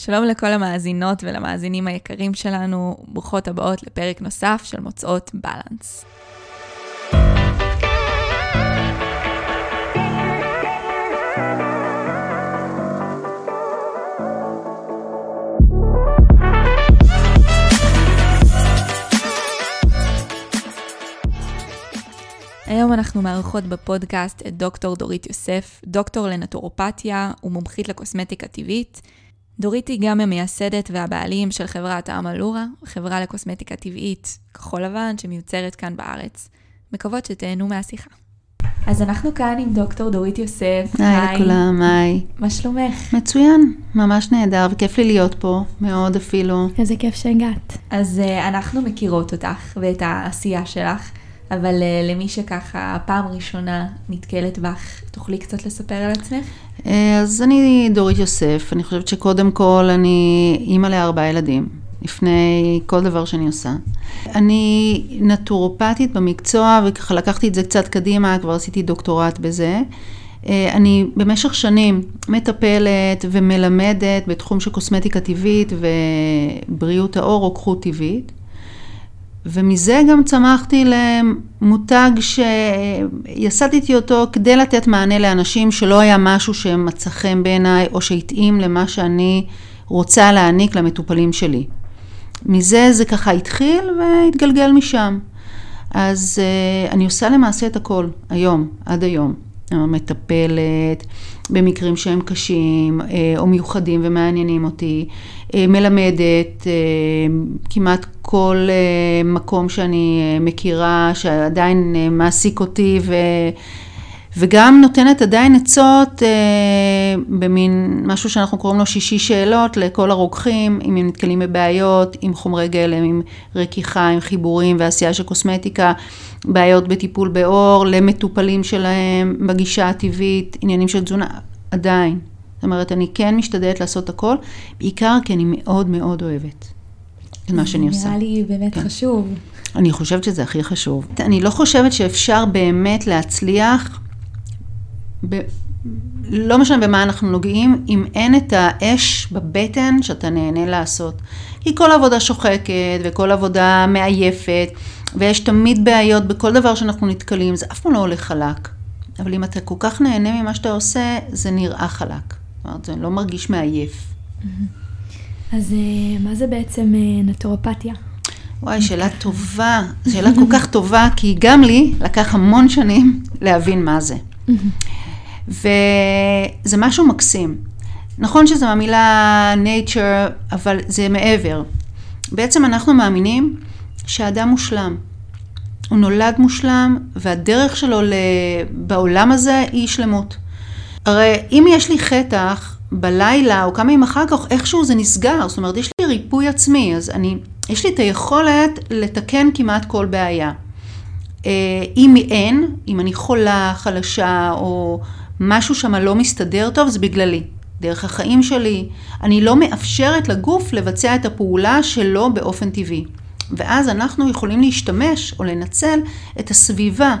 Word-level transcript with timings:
שלום 0.00 0.24
לכל 0.24 0.46
המאזינות 0.46 1.24
ולמאזינים 1.24 1.86
היקרים 1.86 2.34
שלנו, 2.34 2.96
ברוכות 3.08 3.48
הבאות 3.48 3.82
לפרק 3.82 4.20
נוסף 4.20 4.60
של 4.64 4.80
מוצאות 4.80 5.30
בלנס. 5.34 6.04
היום 22.66 22.92
אנחנו 22.92 23.22
מארחות 23.22 23.64
בפודקאסט 23.64 24.42
את 24.46 24.56
דוקטור 24.56 24.96
דורית 24.96 25.26
יוסף, 25.26 25.80
דוקטור 25.86 26.26
לנטורופתיה 26.26 27.32
ומומחית 27.44 27.88
לקוסמטיקה 27.88 28.48
טבעית. 28.48 29.00
דורית 29.60 29.88
היא 29.88 29.98
גם 30.02 30.20
המייסדת 30.20 30.90
והבעלים 30.92 31.50
של 31.50 31.66
חברת 31.66 32.10
אמלורה, 32.10 32.64
חברה 32.84 33.20
לקוסמטיקה 33.20 33.76
טבעית 33.76 34.38
כחול 34.54 34.84
לבן 34.84 35.18
שמיוצרת 35.18 35.74
כאן 35.74 35.96
בארץ. 35.96 36.48
מקוות 36.92 37.26
שתהנו 37.26 37.68
מהשיחה. 37.68 38.10
אז 38.86 39.02
אנחנו 39.02 39.34
כאן 39.34 39.56
עם 39.58 39.72
דוקטור 39.72 40.10
דורית 40.10 40.38
יוסף. 40.38 40.90
היי 40.98 41.34
לכולם, 41.34 41.82
היי. 41.82 42.24
מה 42.38 42.50
שלומך? 42.50 43.14
מצוין, 43.14 43.74
ממש 43.94 44.32
נהדר, 44.32 44.66
וכיף 44.70 44.98
לי 44.98 45.04
להיות 45.04 45.34
פה, 45.34 45.64
מאוד 45.80 46.16
אפילו. 46.16 46.68
איזה 46.78 46.96
כיף 46.96 47.14
שהגעת. 47.14 47.78
אז 47.90 48.22
uh, 48.24 48.48
אנחנו 48.48 48.82
מכירות 48.82 49.32
אותך 49.32 49.76
ואת 49.76 50.02
העשייה 50.02 50.66
שלך. 50.66 51.10
אבל 51.50 51.74
uh, 51.74 52.10
למי 52.10 52.28
שככה 52.28 52.98
פעם 53.06 53.26
ראשונה 53.26 53.86
נתקלת 54.08 54.58
בך, 54.58 55.00
תוכלי 55.10 55.38
קצת 55.38 55.66
לספר 55.66 55.94
על 55.94 56.10
עצמך? 56.10 56.46
אה, 56.86 57.20
אז 57.20 57.42
אני 57.42 57.90
דורית 57.94 58.18
יוסף, 58.18 58.68
אני 58.72 58.84
חושבת 58.84 59.08
שקודם 59.08 59.50
כל 59.50 59.88
אני 59.90 60.56
אימא 60.60 60.86
לארבעה 60.86 61.28
ילדים, 61.28 61.68
לפני 62.02 62.80
כל 62.86 63.00
דבר 63.00 63.24
שאני 63.24 63.46
עושה. 63.46 63.72
אני 64.34 65.02
נטורופטית 65.20 66.12
במקצוע, 66.12 66.80
וככה 66.86 67.14
לקחתי 67.14 67.48
את 67.48 67.54
זה 67.54 67.62
קצת 67.62 67.88
קדימה, 67.88 68.38
כבר 68.38 68.52
עשיתי 68.52 68.82
דוקטורט 68.82 69.38
בזה. 69.38 69.80
אה, 70.48 70.72
אני 70.72 71.06
במשך 71.16 71.54
שנים 71.54 72.02
מטפלת 72.28 73.24
ומלמדת 73.30 74.26
בתחום 74.26 74.60
של 74.60 74.70
קוסמטיקה 74.70 75.20
טבעית 75.20 75.72
ובריאות 76.68 77.16
העור, 77.16 77.40
רוקחות 77.40 77.82
טבעית. 77.82 78.32
ומזה 79.52 80.02
גם 80.10 80.24
צמחתי 80.24 80.84
למותג 81.60 82.10
שיסדתי 82.20 83.94
אותו 83.94 84.26
כדי 84.32 84.56
לתת 84.56 84.86
מענה 84.86 85.18
לאנשים 85.18 85.70
שלא 85.70 86.00
היה 86.00 86.18
משהו 86.18 86.54
שמצא 86.54 87.10
חן 87.10 87.42
בעיניי 87.42 87.86
או 87.92 88.00
שהתאים 88.00 88.60
למה 88.60 88.88
שאני 88.88 89.46
רוצה 89.86 90.32
להעניק 90.32 90.76
למטופלים 90.76 91.32
שלי. 91.32 91.66
מזה 92.46 92.92
זה 92.92 93.04
ככה 93.04 93.30
התחיל 93.30 93.80
והתגלגל 93.98 94.72
משם. 94.72 95.18
אז 95.90 96.38
uh, 96.38 96.92
אני 96.92 97.04
עושה 97.04 97.28
למעשה 97.28 97.66
את 97.66 97.76
הכל, 97.76 98.06
היום, 98.30 98.68
עד 98.86 99.04
היום. 99.04 99.34
מטפלת 99.72 101.06
במקרים 101.50 101.96
שהם 101.96 102.20
קשים 102.20 103.00
אה, 103.00 103.06
או 103.38 103.46
מיוחדים 103.46 104.00
ומעניינים 104.04 104.64
אותי, 104.64 105.08
אה, 105.54 105.66
מלמדת 105.66 106.66
אה, 106.66 106.72
כמעט 107.70 108.06
כל 108.22 108.68
מקום 109.24 109.68
שאני 109.68 110.38
מכירה 110.40 111.10
שעדיין 111.14 111.96
מעסיק 112.10 112.60
אותי 112.60 113.00
ו... 113.02 113.14
וגם 114.38 114.78
נותנת 114.82 115.22
עדיין 115.22 115.54
עצות 115.54 116.22
אה, 116.22 116.28
במין 117.28 118.02
משהו 118.04 118.30
שאנחנו 118.30 118.58
קוראים 118.58 118.78
לו 118.78 118.86
שישי 118.86 119.18
שאלות 119.18 119.76
לכל 119.76 120.10
הרוקחים, 120.10 120.80
אם 120.84 120.96
הם 120.96 121.06
נתקלים 121.06 121.38
בבעיות 121.38 122.16
עם 122.20 122.34
חומרי 122.34 122.68
גלם, 122.68 123.04
עם 123.04 123.22
רכיחה, 123.56 124.08
עם 124.08 124.20
חיבורים 124.20 124.76
ועשייה 124.80 125.14
של 125.14 125.22
קוסמטיקה, 125.22 125.92
בעיות 126.44 126.88
בטיפול 126.88 127.28
בעור, 127.28 127.86
למטופלים 127.86 128.64
שלהם, 128.64 129.36
בגישה 129.46 129.88
הטבעית, 129.88 130.56
עניינים 130.60 130.88
של 130.88 131.04
תזונה, 131.04 131.26
עדיין. 131.70 132.18
זאת 132.54 132.64
אומרת, 132.64 132.92
אני 132.92 133.06
כן 133.14 133.36
משתדלת 133.36 133.80
לעשות 133.80 134.08
הכל, 134.08 134.34
בעיקר 134.78 135.18
כי 135.24 135.34
אני 135.34 135.44
מאוד 135.46 135.88
מאוד 135.88 136.22
אוהבת 136.22 136.68
את 137.44 137.50
מה 137.50 137.66
שאני 137.66 137.88
עושה. 137.88 138.08
נראה 138.08 138.18
לי 138.18 138.44
באמת 138.48 138.74
כן. 138.74 138.80
חשוב. 138.80 139.28
אני 139.76 139.92
חושבת 139.92 140.24
שזה 140.24 140.42
הכי 140.42 140.64
חשוב. 140.64 141.06
אני 141.20 141.40
לא 141.40 141.50
חושבת 141.50 141.92
שאפשר 141.92 142.44
באמת 142.44 143.06
להצליח 143.06 144.00
ב... 145.28 145.40
לא 146.30 146.58
משנה 146.58 146.86
במה 146.86 147.02
אנחנו 147.02 147.30
נוגעים, 147.30 147.84
אם 147.88 148.04
אין 148.14 148.34
את 148.34 148.52
האש 148.56 149.28
בבטן 149.32 150.02
שאתה 150.02 150.30
נהנה 150.30 150.66
לעשות. 150.66 151.14
כי 151.60 151.74
כל 151.74 151.90
עבודה 151.90 152.20
שוחקת 152.20 153.00
וכל 153.04 153.30
עבודה 153.30 153.86
מעייפת, 153.88 154.68
ויש 155.14 155.40
תמיד 155.40 155.84
בעיות 155.84 156.26
בכל 156.26 156.52
דבר 156.52 156.74
שאנחנו 156.74 157.06
נתקלים, 157.06 157.56
זה 157.56 157.66
אף 157.72 157.80
פעם 157.80 157.92
לא 157.92 157.98
הולך 157.98 158.20
חלק. 158.20 158.68
אבל 159.18 159.34
אם 159.34 159.44
אתה 159.44 159.60
כל 159.60 159.74
כך 159.78 160.00
נהנה 160.00 160.42
ממה 160.42 160.54
שאתה 160.54 160.70
עושה, 160.70 161.18
זה 161.28 161.50
נראה 161.50 161.88
חלק. 161.88 162.34
זאת 162.56 162.64
אומרת, 162.64 162.84
זה 162.84 162.96
לא 162.96 163.10
מרגיש 163.10 163.50
מעייף. 163.50 163.92
Mm-hmm. 163.92 164.46
אז 165.52 165.72
אה, 165.72 166.18
מה 166.20 166.34
זה 166.34 166.46
בעצם 166.46 166.94
אה, 166.94 167.22
נטורופתיה? 167.24 167.94
וואי, 168.62 168.82
שאלה 168.82 169.08
טובה. 169.18 169.82
שאלה 170.12 170.30
כל 170.34 170.44
כך 170.52 170.66
טובה, 170.66 171.08
כי 171.16 171.36
גם 171.38 171.62
לי 171.62 171.92
לקח 172.00 172.34
המון 172.34 172.68
שנים 172.68 173.22
להבין 173.40 173.84
מה 173.84 174.00
זה. 174.00 174.16
וזה 175.48 176.76
משהו 176.76 177.06
מקסים. 177.06 177.56
נכון 178.18 178.46
שזה 178.46 178.66
מהמילה 178.66 179.54
nature, 179.64 180.32
אבל 180.52 180.78
זה 180.86 181.08
מעבר. 181.08 181.62
בעצם 182.32 182.64
אנחנו 182.64 182.94
מאמינים 182.94 183.56
שהאדם 184.06 184.48
מושלם. 184.48 184.96
הוא 185.88 185.98
נולד 185.98 186.34
מושלם, 186.38 186.98
והדרך 187.16 187.76
שלו 187.76 188.00
בעולם 188.70 189.32
הזה 189.32 189.64
היא 189.72 189.88
שלמות. 189.88 190.36
הרי 191.06 191.34
אם 191.52 191.64
יש 191.68 191.90
לי 191.90 191.98
חטח 191.98 192.76
בלילה 192.92 193.64
או 193.64 193.74
כמה 193.74 193.92
ימים 193.92 194.02
אחר 194.02 194.24
כך, 194.26 194.46
איכשהו 194.50 194.84
זה 194.84 194.94
נסגר. 194.94 195.48
זאת 195.48 195.58
אומרת, 195.58 195.76
יש 195.76 195.90
לי 196.00 196.06
ריפוי 196.06 196.48
עצמי, 196.48 196.96
אז 196.96 197.10
אני, 197.10 197.36
יש 197.68 197.86
לי 197.86 197.94
את 197.94 197.98
היכולת 197.98 198.78
לתקן 198.90 199.48
כמעט 199.54 199.84
כל 199.84 200.06
בעיה. 200.06 200.52
אה, 201.46 201.50
אם 201.96 202.16
אין, 202.16 202.76
אם 202.88 203.00
אני 203.00 203.14
חולה, 203.14 203.72
חלשה, 203.76 204.52
או 204.56 205.00
משהו 205.40 205.74
שם 205.74 205.94
לא 205.94 206.14
מסתדר 206.14 206.70
טוב, 206.70 206.88
זה 206.88 206.98
בגללי. 206.98 207.42
דרך 207.80 208.04
החיים 208.04 208.42
שלי, 208.42 208.88
אני 209.22 209.40
לא 209.40 209.56
מאפשרת 209.56 210.28
לגוף 210.28 210.72
לבצע 210.72 211.14
את 211.14 211.24
הפעולה 211.24 211.82
שלו 211.82 212.34
באופן 212.34 212.70
טבעי. 212.70 213.04
ואז 213.50 213.88
אנחנו 213.88 214.30
יכולים 214.30 214.60
להשתמש 214.60 215.34
או 215.38 215.44
לנצל 215.44 216.00
את 216.40 216.50
הסביבה, 216.50 217.16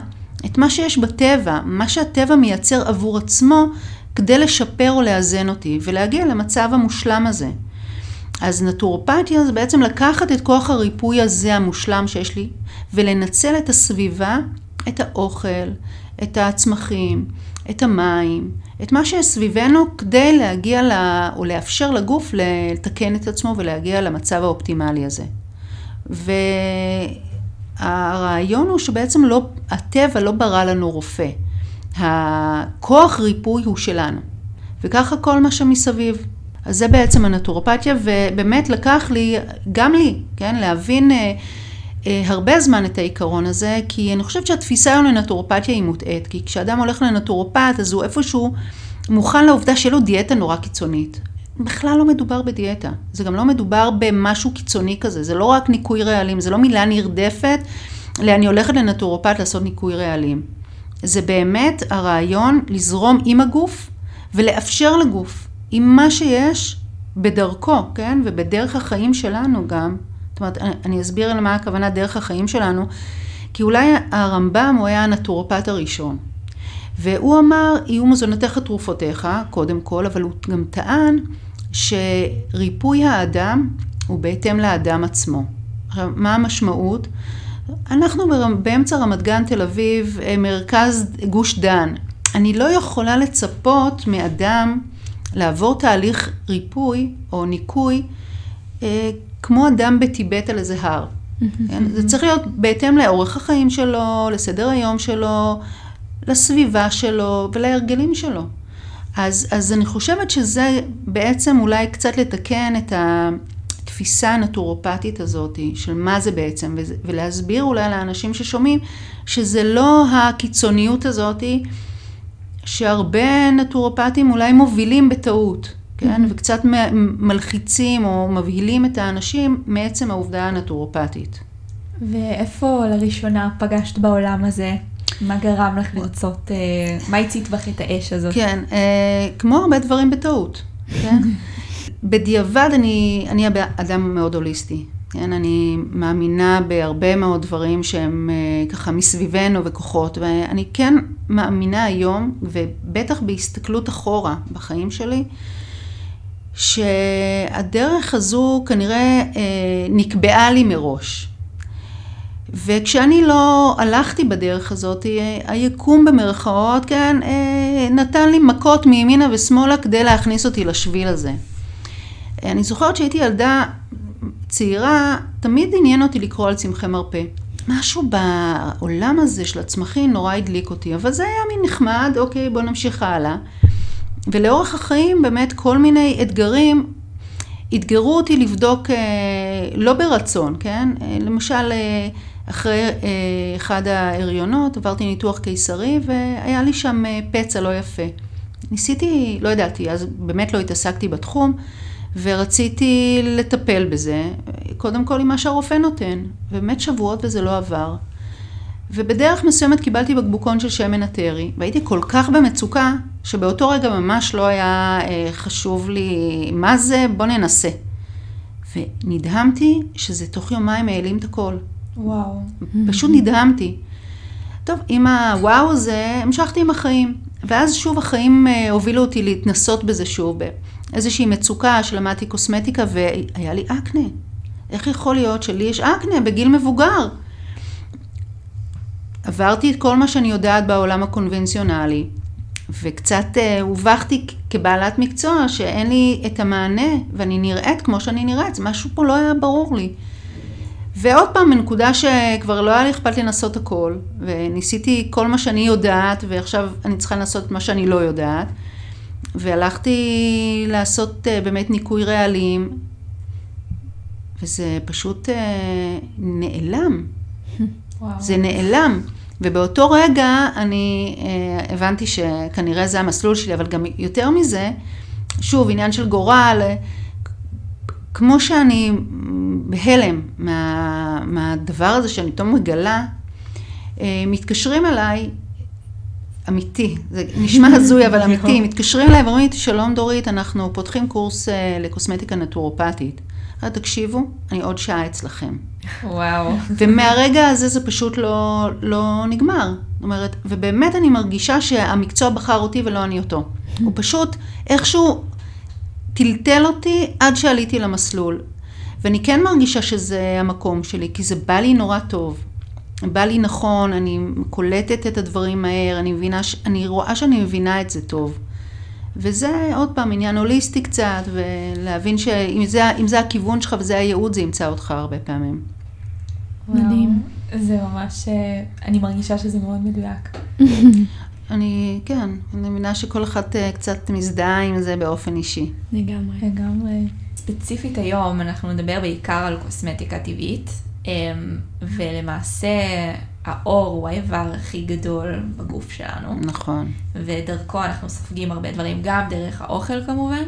את 0.46 0.58
מה 0.58 0.70
שיש 0.70 0.98
בטבע, 0.98 1.60
מה 1.64 1.88
שהטבע 1.88 2.36
מייצר 2.36 2.88
עבור 2.88 3.18
עצמו, 3.18 3.66
כדי 4.14 4.38
לשפר 4.38 4.90
או 4.90 5.02
לאזן 5.02 5.48
אותי 5.48 5.78
ולהגיע 5.82 6.26
למצב 6.26 6.68
המושלם 6.72 7.26
הזה. 7.26 7.50
אז 8.40 8.62
נטורופתיה 8.62 9.44
זה 9.44 9.52
בעצם 9.52 9.82
לקחת 9.82 10.32
את 10.32 10.40
כוח 10.40 10.70
הריפוי 10.70 11.20
הזה 11.20 11.56
המושלם 11.56 12.08
שיש 12.08 12.36
לי 12.36 12.48
ולנצל 12.94 13.54
את 13.58 13.68
הסביבה, 13.68 14.38
את 14.88 15.00
האוכל, 15.00 15.68
את 16.22 16.36
הצמחים, 16.36 17.24
את 17.70 17.82
המים, 17.82 18.50
את 18.82 18.92
מה 18.92 19.04
שסביבנו 19.04 19.96
כדי 19.98 20.38
להגיע 20.38 20.82
ל... 20.82 20.92
או 21.36 21.44
לאפשר 21.44 21.90
לגוף 21.90 22.30
לתקן 22.32 23.14
את 23.14 23.28
עצמו 23.28 23.54
ולהגיע 23.56 24.00
למצב 24.00 24.42
האופטימלי 24.42 25.04
הזה. 25.04 25.24
והרעיון 27.80 28.68
הוא 28.68 28.78
שבעצם 28.78 29.24
לא, 29.24 29.46
הטבע 29.70 30.20
לא 30.20 30.32
ברא 30.32 30.64
לנו 30.64 30.90
רופא. 30.90 31.28
הכוח 31.96 33.20
ריפוי 33.20 33.62
הוא 33.64 33.76
שלנו. 33.76 34.20
וככה 34.84 35.16
כל 35.16 35.40
מה 35.40 35.50
שמסביב. 35.50 36.26
אז 36.64 36.76
זה 36.76 36.88
בעצם 36.88 37.24
הנטורופתיה, 37.24 37.94
ובאמת 38.02 38.68
לקח 38.68 39.10
לי, 39.10 39.36
גם 39.72 39.92
לי, 39.92 40.18
כן, 40.36 40.56
להבין 40.56 41.10
אה, 41.10 41.32
הרבה 42.06 42.60
זמן 42.60 42.84
את 42.84 42.98
העיקרון 42.98 43.46
הזה, 43.46 43.80
כי 43.88 44.12
אני 44.12 44.22
חושבת 44.22 44.46
שהתפיסה 44.46 44.92
היום 44.92 45.04
לנטורופתיה 45.04 45.74
היא 45.74 45.82
מוטעית, 45.82 46.26
כי 46.26 46.44
כשאדם 46.44 46.78
הולך 46.78 47.02
לנטורופת, 47.02 47.74
אז 47.78 47.92
הוא 47.92 48.04
איפשהו 48.04 48.54
מוכן 49.08 49.46
לעובדה 49.46 49.76
שיהיה 49.76 49.92
לו 49.92 50.00
דיאטה 50.00 50.34
נורא 50.34 50.56
קיצונית. 50.56 51.20
בכלל 51.60 51.98
לא 51.98 52.04
מדובר 52.04 52.42
בדיאטה, 52.42 52.90
זה 53.12 53.24
גם 53.24 53.34
לא 53.34 53.44
מדובר 53.44 53.90
במשהו 53.98 54.50
קיצוני 54.54 54.96
כזה, 55.00 55.22
זה 55.22 55.34
לא 55.34 55.44
רק 55.44 55.70
ניקוי 55.70 56.02
רעלים, 56.02 56.40
זה 56.40 56.50
לא 56.50 56.58
מילה 56.58 56.84
נרדפת 56.84 57.60
לאני 58.18 58.46
הולכת 58.46 58.74
לנטורופת 58.74 59.38
לעשות 59.38 59.62
ניקוי 59.62 59.94
רעלים. 59.94 60.42
זה 61.02 61.22
באמת 61.22 61.82
הרעיון 61.90 62.60
לזרום 62.68 63.18
עם 63.24 63.40
הגוף 63.40 63.90
ולאפשר 64.34 64.96
לגוף, 64.96 65.48
עם 65.70 65.96
מה 65.96 66.10
שיש, 66.10 66.76
בדרכו, 67.16 67.76
כן, 67.94 68.22
ובדרך 68.24 68.76
החיים 68.76 69.14
שלנו 69.14 69.66
גם, 69.66 69.96
זאת 70.38 70.40
אומרת, 70.40 70.76
אני 70.84 71.00
אסביר 71.00 71.34
למה 71.34 71.54
הכוונה 71.54 71.90
דרך 71.90 72.16
החיים 72.16 72.48
שלנו, 72.48 72.86
כי 73.54 73.62
אולי 73.62 73.92
הרמב"ם 74.10 74.76
הוא 74.78 74.86
היה 74.86 75.04
הנטורופט 75.04 75.68
הראשון. 75.68 76.16
והוא 76.98 77.38
אמר, 77.38 77.74
יהיו 77.86 78.06
מזונותיך 78.06 78.58
תרופותיך, 78.58 79.28
קודם 79.50 79.80
כל, 79.80 80.06
אבל 80.06 80.22
הוא 80.22 80.32
גם 80.50 80.64
טען 80.70 81.18
שריפוי 81.72 83.04
האדם 83.04 83.68
הוא 84.06 84.18
בהתאם 84.18 84.60
לאדם 84.60 85.04
עצמו. 85.04 85.44
מה 85.96 86.34
המשמעות? 86.34 87.08
אנחנו 87.90 88.24
באמצע 88.62 88.96
רמת 88.96 89.22
גן, 89.22 89.44
תל 89.44 89.62
אביב, 89.62 90.18
אה, 90.22 90.36
מרכז 90.36 91.10
גוש 91.28 91.58
דן. 91.58 91.94
אני 92.34 92.52
לא 92.52 92.64
יכולה 92.64 93.16
לצפות 93.16 94.06
מאדם 94.06 94.80
לעבור 95.34 95.78
תהליך 95.78 96.30
ריפוי 96.48 97.12
או 97.32 97.46
ניקוי 97.46 98.02
אה, 98.82 99.10
כמו 99.42 99.68
אדם 99.68 100.00
בטיבט 100.00 100.50
על 100.50 100.58
איזה 100.58 100.76
הר. 100.80 101.06
כן? 101.68 101.84
זה 101.88 102.08
צריך 102.08 102.22
להיות 102.22 102.42
בהתאם 102.46 102.98
לאורך 102.98 103.36
החיים 103.36 103.70
שלו, 103.70 104.30
לסדר 104.32 104.68
היום 104.68 104.98
שלו, 104.98 105.60
לסביבה 106.28 106.90
שלו 106.90 107.50
ולהרגלים 107.52 108.14
שלו. 108.14 108.46
אז, 109.16 109.46
אז 109.50 109.72
אני 109.72 109.86
חושבת 109.86 110.30
שזה 110.30 110.80
בעצם 110.90 111.58
אולי 111.60 111.86
קצת 111.86 112.16
לתקן 112.16 112.74
את 112.78 112.92
התפיסה 112.96 114.34
הנטורופטית 114.34 115.20
הזאת 115.20 115.58
של 115.74 115.94
מה 115.94 116.20
זה 116.20 116.30
בעצם, 116.30 116.76
ולהסביר 117.04 117.64
אולי 117.64 117.90
לאנשים 117.90 118.34
ששומעים 118.34 118.80
שזה 119.26 119.64
לא 119.64 120.04
הקיצוניות 120.12 121.06
הזאת 121.06 121.42
שהרבה 122.64 123.50
נטורופטים 123.50 124.30
אולי 124.30 124.52
מובילים 124.52 125.08
בטעות, 125.08 125.72
כן? 125.98 126.24
Mm-hmm. 126.24 126.32
וקצת 126.32 126.60
מלחיצים 127.18 128.04
או 128.04 128.28
מבהילים 128.28 128.84
את 128.84 128.98
האנשים 128.98 129.62
מעצם 129.66 130.10
העובדה 130.10 130.44
הנטורופטית. 130.44 131.40
ואיפה 132.12 132.86
לראשונה 132.86 133.50
פגשת 133.58 133.98
בעולם 133.98 134.44
הזה? 134.44 134.76
מה 135.20 135.36
גרם 135.36 135.76
לך 135.78 135.94
לרצות, 135.94 136.50
אה, 136.50 136.98
מה 137.08 137.16
הצית 137.16 137.48
בך 137.48 137.68
את 137.68 137.80
האש 137.80 138.12
הזאת? 138.12 138.34
כן, 138.34 138.64
אה, 138.72 139.28
כמו 139.38 139.56
הרבה 139.56 139.78
דברים 139.78 140.10
בטעות, 140.10 140.62
כן? 141.02 141.22
בדיעבד 142.04 142.70
אני, 142.74 143.26
אני 143.28 143.48
אדם 143.76 144.14
מאוד 144.14 144.34
הוליסטי, 144.34 144.84
כן? 145.10 145.32
אני 145.32 145.76
מאמינה 145.90 146.60
בהרבה 146.68 147.16
מאוד 147.16 147.42
דברים 147.42 147.82
שהם 147.82 148.30
אה, 148.32 148.70
ככה 148.70 148.90
מסביבנו 148.92 149.64
וכוחות, 149.64 150.18
ואני 150.18 150.64
כן 150.72 150.94
מאמינה 151.28 151.84
היום, 151.84 152.38
ובטח 152.42 153.20
בהסתכלות 153.20 153.88
אחורה 153.88 154.36
בחיים 154.52 154.90
שלי, 154.90 155.24
שהדרך 156.58 158.14
הזו 158.14 158.64
כנראה 158.66 159.22
נקבעה 159.90 160.50
לי 160.50 160.64
מראש. 160.64 161.28
וכשאני 162.52 163.22
לא 163.26 163.74
הלכתי 163.78 164.24
בדרך 164.24 164.72
הזאת, 164.72 165.06
היקום 165.46 166.04
במרכאות, 166.04 166.84
כן, 166.84 167.16
אה, 167.22 167.88
נתן 167.90 168.28
לי 168.28 168.38
מכות 168.38 168.86
מימינה 168.86 169.28
ושמאלה 169.32 169.76
כדי 169.76 170.04
להכניס 170.04 170.46
אותי 170.46 170.64
לשביל 170.64 171.08
הזה. 171.08 171.32
אני 172.42 172.64
זוכרת 172.64 172.96
שהייתי 172.96 173.18
ילדה 173.18 173.64
צעירה, 174.48 175.16
תמיד 175.40 175.74
עניין 175.78 176.02
אותי 176.02 176.18
לקרוא 176.18 176.48
על 176.48 176.54
צמחי 176.54 176.86
מרפא. 176.86 177.22
משהו 177.68 178.02
בעולם 178.08 179.16
הזה 179.20 179.44
של 179.44 179.60
הצמחים 179.60 180.12
נורא 180.12 180.34
הדליק 180.34 180.70
אותי, 180.70 180.94
אבל 180.94 181.12
זה 181.12 181.22
היה 181.22 181.42
מין 181.48 181.60
נחמד, 181.64 182.14
אוקיי, 182.16 182.50
בוא 182.50 182.62
נמשיך 182.62 183.02
הלאה. 183.02 183.36
ולאורך 184.26 184.74
החיים 184.74 185.22
באמת 185.22 185.52
כל 185.52 185.78
מיני 185.78 186.18
אתגרים 186.22 186.92
אתגרו 187.74 188.16
אותי 188.16 188.36
לבדוק, 188.36 188.90
אה, 188.90 188.96
לא 189.74 189.92
ברצון, 189.92 190.56
כן? 190.60 190.88
למשל, 191.20 191.72
אחרי 192.50 192.80
אה, 192.80 192.92
אחד 193.56 193.88
ההריונות 193.88 194.76
עברתי 194.76 195.04
ניתוח 195.04 195.38
קיסרי 195.38 196.00
והיה 196.06 196.62
לי 196.62 196.72
שם 196.72 197.06
אה, 197.06 197.20
פצע 197.30 197.60
לא 197.60 197.78
יפה. 197.78 198.02
ניסיתי, 198.70 199.38
לא 199.42 199.48
ידעתי, 199.48 199.90
אז 199.90 200.06
באמת 200.18 200.52
לא 200.52 200.58
התעסקתי 200.58 201.08
בתחום 201.08 201.52
ורציתי 202.22 203.20
לטפל 203.24 203.84
בזה, 203.84 204.24
קודם 204.76 205.04
כל 205.04 205.20
עם 205.20 205.28
מה 205.28 205.38
שהרופא 205.38 205.74
נותן, 205.74 206.22
ובאמת 206.52 206.80
שבועות 206.80 207.24
וזה 207.24 207.42
לא 207.42 207.56
עבר. 207.56 207.96
ובדרך 208.90 209.44
מסוימת 209.44 209.80
קיבלתי 209.80 210.14
בקבוקון 210.14 210.60
של 210.60 210.68
שמן 210.68 211.02
אתרי, 211.02 211.52
והייתי 211.58 211.80
כל 211.84 212.00
כך 212.08 212.28
במצוקה, 212.28 212.94
שבאותו 213.24 213.68
רגע 213.68 214.00
ממש 214.00 214.34
לא 214.34 214.46
היה 214.46 214.98
אה, 215.02 215.28
חשוב 215.32 215.90
לי 215.90 216.50
מה 216.52 216.76
זה, 216.76 217.06
בוא 217.16 217.26
ננסה. 217.26 217.68
ונדהמתי 218.76 219.80
שזה 219.94 220.26
תוך 220.26 220.52
יומיים 220.52 220.88
העלים 220.88 221.18
את 221.18 221.24
הכל. 221.24 221.56
וואו. 221.96 222.40
פשוט 222.86 223.10
נדהמתי. 223.14 223.76
טוב, 224.64 224.78
עם 224.88 225.06
הוואו 225.06 225.70
הזה 225.70 226.20
המשכתי 226.22 226.60
עם 226.60 226.70
החיים. 226.70 227.14
ואז 227.44 227.74
שוב 227.74 227.98
החיים 227.98 228.46
אה, 228.46 228.70
הובילו 228.70 229.02
אותי 229.02 229.22
להתנסות 229.22 229.84
בזה 229.84 230.06
שוב, 230.06 230.38
באיזושהי 230.92 231.26
מצוקה 231.26 231.82
שלמדתי 231.82 232.26
קוסמטיקה 232.26 232.84
והיה 232.88 233.54
לי 233.54 233.64
אקנה. 233.68 234.00
איך 234.70 234.86
יכול 234.86 235.14
להיות 235.14 235.42
שלי 235.42 235.64
יש 235.64 235.80
אקנה 235.80 236.20
בגיל 236.20 236.48
מבוגר? 236.48 237.08
עברתי 239.28 239.70
את 239.70 239.76
כל 239.76 239.96
מה 239.96 240.08
שאני 240.08 240.30
יודעת 240.30 240.66
בעולם 240.66 241.02
הקונבנציונלי, 241.02 242.06
וקצת 242.82 243.26
uh, 243.34 243.60
הובכתי 243.60 244.26
כבעלת 244.50 244.98
מקצוע 244.98 245.48
שאין 245.48 245.88
לי 245.88 246.22
את 246.26 246.40
המענה 246.40 246.92
ואני 247.12 247.38
נראית 247.38 247.82
כמו 247.82 248.00
שאני 248.00 248.24
נראית, 248.24 248.58
משהו 248.60 248.90
פה 248.94 249.04
לא 249.04 249.14
היה 249.14 249.34
ברור 249.34 249.76
לי. 249.76 249.92
ועוד 250.96 251.28
פעם, 251.34 251.50
מנקודה 251.50 251.94
שכבר 251.94 252.60
לא 252.60 252.70
היה 252.70 252.84
לי 252.84 252.90
אכפת 252.90 253.18
לנסות 253.18 253.56
הכל, 253.56 253.96
וניסיתי 254.20 255.06
כל 255.10 255.26
מה 255.26 255.38
שאני 255.38 255.60
יודעת, 255.60 256.24
ועכשיו 256.28 256.70
אני 256.84 256.96
צריכה 256.96 257.16
לנסות 257.16 257.46
את 257.46 257.50
מה 257.50 257.60
שאני 257.60 257.86
לא 257.86 257.96
יודעת, 257.96 258.48
והלכתי 259.34 260.64
לעשות 260.68 261.28
אה, 261.28 261.40
באמת 261.40 261.70
ניקוי 261.70 262.04
רעלים, 262.04 262.78
וזה 264.42 264.78
פשוט 264.84 265.28
אה, 265.28 265.98
נעלם. 266.18 267.06
וואו. 268.00 268.20
זה 268.20 268.36
נעלם. 268.36 269.00
ובאותו 269.40 269.90
רגע 269.90 270.48
אני 270.56 271.16
אה, 271.18 271.74
הבנתי 271.74 272.06
שכנראה 272.06 272.86
זה 272.86 273.00
המסלול 273.00 273.34
שלי, 273.34 273.54
אבל 273.54 273.66
גם 273.66 273.84
יותר 273.98 274.30
מזה, 274.30 274.70
שוב, 275.40 275.70
עניין 275.70 275.92
של 275.92 276.08
גורל, 276.08 276.62
כמו 278.14 278.40
שאני 278.40 278.92
בהלם 279.64 280.20
מה, 280.38 281.20
מהדבר 281.26 281.84
הזה 281.86 282.08
שאני 282.08 282.32
פתאום 282.32 282.54
מגלה, 282.54 283.06
אה, 284.00 284.24
מתקשרים 284.26 284.86
אליי, 284.86 285.30
אמיתי, 286.48 286.96
זה 287.10 287.24
נשמע 287.36 287.68
הזוי 287.76 288.06
אבל 288.06 288.22
אמיתי, 288.22 288.60
מתקשרים 288.60 289.08
אליי 289.08 289.22
ואומרים 289.22 289.48
לי, 289.52 289.58
שלום 289.58 289.94
דורית, 289.94 290.28
אנחנו 290.28 290.72
פותחים 290.72 291.08
קורס 291.08 291.48
אה, 291.48 291.78
לקוסמטיקה 291.80 292.36
נטורופטית. 292.36 293.20
תקשיבו, 293.60 294.30
אני 294.52 294.62
עוד 294.62 294.78
שעה 294.78 295.06
אצלכם. 295.06 295.56
וואו. 296.04 296.52
ומהרגע 296.70 297.48
הזה 297.48 297.68
זה 297.68 297.86
פשוט 297.86 298.16
לא, 298.16 298.68
לא 298.82 299.24
נגמר. 299.28 299.74
זאת 299.94 300.02
אומרת, 300.02 300.36
ובאמת 300.44 300.94
אני 300.94 301.08
מרגישה 301.10 301.60
שהמקצוע 301.60 302.30
בחר 302.30 302.58
אותי 302.58 302.82
ולא 302.84 303.04
אני 303.04 303.18
אותו. 303.18 303.44
הוא 303.80 303.92
פשוט 303.94 304.36
איכשהו 304.66 305.24
טלטל 306.14 306.62
אותי 306.66 307.06
עד 307.20 307.36
שעליתי 307.36 307.78
למסלול. 307.78 308.40
ואני 309.02 309.22
כן 309.22 309.42
מרגישה 309.42 309.82
שזה 309.82 310.36
המקום 310.40 310.82
שלי, 310.82 311.10
כי 311.14 311.22
זה 311.22 311.34
בא 311.46 311.54
לי 311.54 311.74
נורא 311.74 311.98
טוב. 311.98 312.38
בא 313.02 313.24
לי 313.24 313.38
נכון, 313.38 313.92
אני 313.92 314.20
קולטת 314.50 315.06
את 315.06 315.18
הדברים 315.18 315.62
מהר, 315.62 315.98
אני 315.98 316.12
מבינה, 316.12 316.40
אני 316.66 316.86
רואה 316.86 317.16
שאני 317.16 317.40
מבינה 317.40 317.80
את 317.80 317.90
זה 317.90 318.00
טוב. 318.00 318.38
וזה 319.16 319.70
עוד 319.76 319.90
פעם 319.94 320.12
עניין 320.12 320.38
הוליסטי 320.38 320.82
קצת, 320.82 321.22
ולהבין 321.32 322.18
שאם 322.18 322.66
זה, 322.66 322.82
זה 323.06 323.20
הכיוון 323.20 323.60
שלך 323.60 323.76
וזה 323.78 323.98
הייעוד, 323.98 324.32
זה 324.32 324.40
ימצא 324.40 324.68
אותך 324.68 324.90
הרבה 324.90 325.18
פעמים. 325.18 325.77
מדהים. 326.68 327.22
זה 327.54 327.78
ממש, 327.82 328.28
אה, 328.28 328.64
אני 328.84 328.98
מרגישה 328.98 329.38
שזה 329.38 329.58
מאוד 329.58 329.80
מדויק. 329.84 330.38
אני, 331.50 332.00
כן, 332.04 332.30
אני 332.54 332.68
מבינה 332.68 332.94
שכל 332.94 333.24
אחת 333.24 333.56
אה, 333.56 333.72
קצת 333.72 334.10
מזדהה 334.10 334.62
עם 334.62 334.82
זה 334.82 334.96
באופן 334.96 335.36
אישי. 335.36 335.72
לגמרי. 335.92 336.36
לגמרי. 336.42 337.08
ספציפית 337.36 337.98
היום 337.98 338.40
אנחנו 338.40 338.72
נדבר 338.72 338.98
בעיקר 339.00 339.32
על 339.32 339.56
קוסמטיקה 339.56 340.18
טבעית, 340.18 340.70
אמ, 341.06 341.10
ולמעשה 341.82 342.68
האור 343.44 343.86
הוא 343.86 344.08
האיבר 344.08 344.52
הכי 344.54 344.82
גדול 344.84 345.42
בגוף 345.56 345.90
שלנו. 345.90 346.34
נכון. 346.40 346.92
ודרכו 347.14 347.84
אנחנו 347.84 348.08
סופגים 348.08 348.52
הרבה 348.52 348.72
דברים, 348.72 349.00
גם 349.02 349.26
דרך 349.30 349.62
האוכל 349.62 350.06
כמובן, 350.06 350.44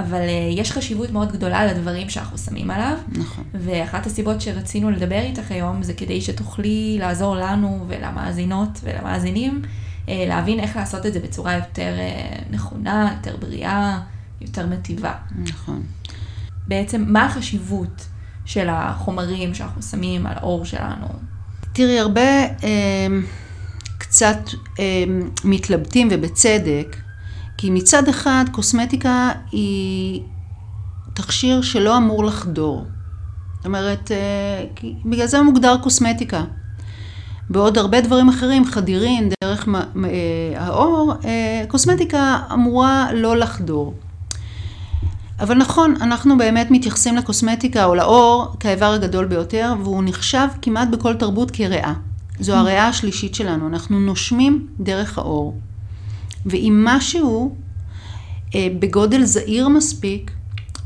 אבל 0.00 0.20
uh, 0.20 0.60
יש 0.60 0.72
חשיבות 0.72 1.10
מאוד 1.10 1.32
גדולה 1.32 1.66
לדברים 1.66 2.10
שאנחנו 2.10 2.38
שמים 2.38 2.70
עליו. 2.70 2.96
נכון. 3.12 3.44
ואחת 3.54 4.06
הסיבות 4.06 4.40
שרצינו 4.40 4.90
לדבר 4.90 5.18
איתך 5.18 5.50
היום 5.50 5.82
זה 5.82 5.94
כדי 5.94 6.20
שתוכלי 6.20 6.96
לעזור 7.00 7.36
לנו 7.36 7.84
ולמאזינות 7.88 8.80
ולמאזינים 8.82 9.62
uh, 9.64 10.08
להבין 10.08 10.60
איך 10.60 10.76
לעשות 10.76 11.06
את 11.06 11.12
זה 11.12 11.20
בצורה 11.20 11.54
יותר 11.54 11.94
uh, 11.96 12.54
נכונה, 12.54 13.16
יותר 13.16 13.36
בריאה, 13.36 14.00
יותר 14.40 14.66
מטיבה. 14.66 15.12
נכון. 15.42 15.82
בעצם, 16.68 17.04
מה 17.08 17.26
החשיבות 17.26 18.06
של 18.44 18.68
החומרים 18.70 19.54
שאנחנו 19.54 19.82
שמים 19.82 20.26
על 20.26 20.34
האור 20.36 20.64
שלנו? 20.64 21.06
תראי, 21.72 21.98
הרבה 21.98 22.20
אה, 22.42 23.06
קצת 23.98 24.38
אה, 24.78 24.84
מתלבטים 25.44 26.08
ובצדק, 26.10 26.96
כי 27.56 27.70
מצד 27.70 28.08
אחד 28.08 28.44
קוסמטיקה 28.52 29.32
היא 29.52 30.22
תכשיר 31.14 31.62
שלא 31.62 31.96
אמור 31.96 32.24
לחדור. 32.24 32.84
זאת 33.56 33.66
אומרת, 33.66 34.12
אה, 34.12 34.64
בגלל 35.04 35.26
זה 35.26 35.42
מוגדר 35.42 35.76
קוסמטיקה. 35.82 36.44
בעוד 37.50 37.78
הרבה 37.78 38.00
דברים 38.00 38.28
אחרים, 38.28 38.64
חדירים, 38.64 39.28
דרך 39.44 39.68
העור, 40.56 41.14
קוסמטיקה 41.68 42.38
אמורה 42.52 43.08
לא 43.12 43.36
לחדור. 43.36 43.94
אבל 45.40 45.54
נכון, 45.54 45.94
אנחנו 46.00 46.38
באמת 46.38 46.70
מתייחסים 46.70 47.16
לקוסמטיקה 47.16 47.84
או 47.84 47.94
לאור 47.94 48.54
כאיבר 48.60 48.92
הגדול 48.92 49.24
ביותר, 49.24 49.74
והוא 49.82 50.02
נחשב 50.06 50.46
כמעט 50.62 50.88
בכל 50.88 51.14
תרבות 51.14 51.50
כריאה. 51.50 51.92
זו 52.40 52.52
mm. 52.52 52.56
הריאה 52.56 52.88
השלישית 52.88 53.34
שלנו, 53.34 53.68
אנחנו 53.68 54.00
נושמים 54.00 54.66
דרך 54.80 55.18
האור. 55.18 55.54
ואם 56.46 56.82
משהו 56.84 57.56
אה, 58.54 58.68
בגודל 58.78 59.24
זעיר 59.24 59.68
מספיק, 59.68 60.30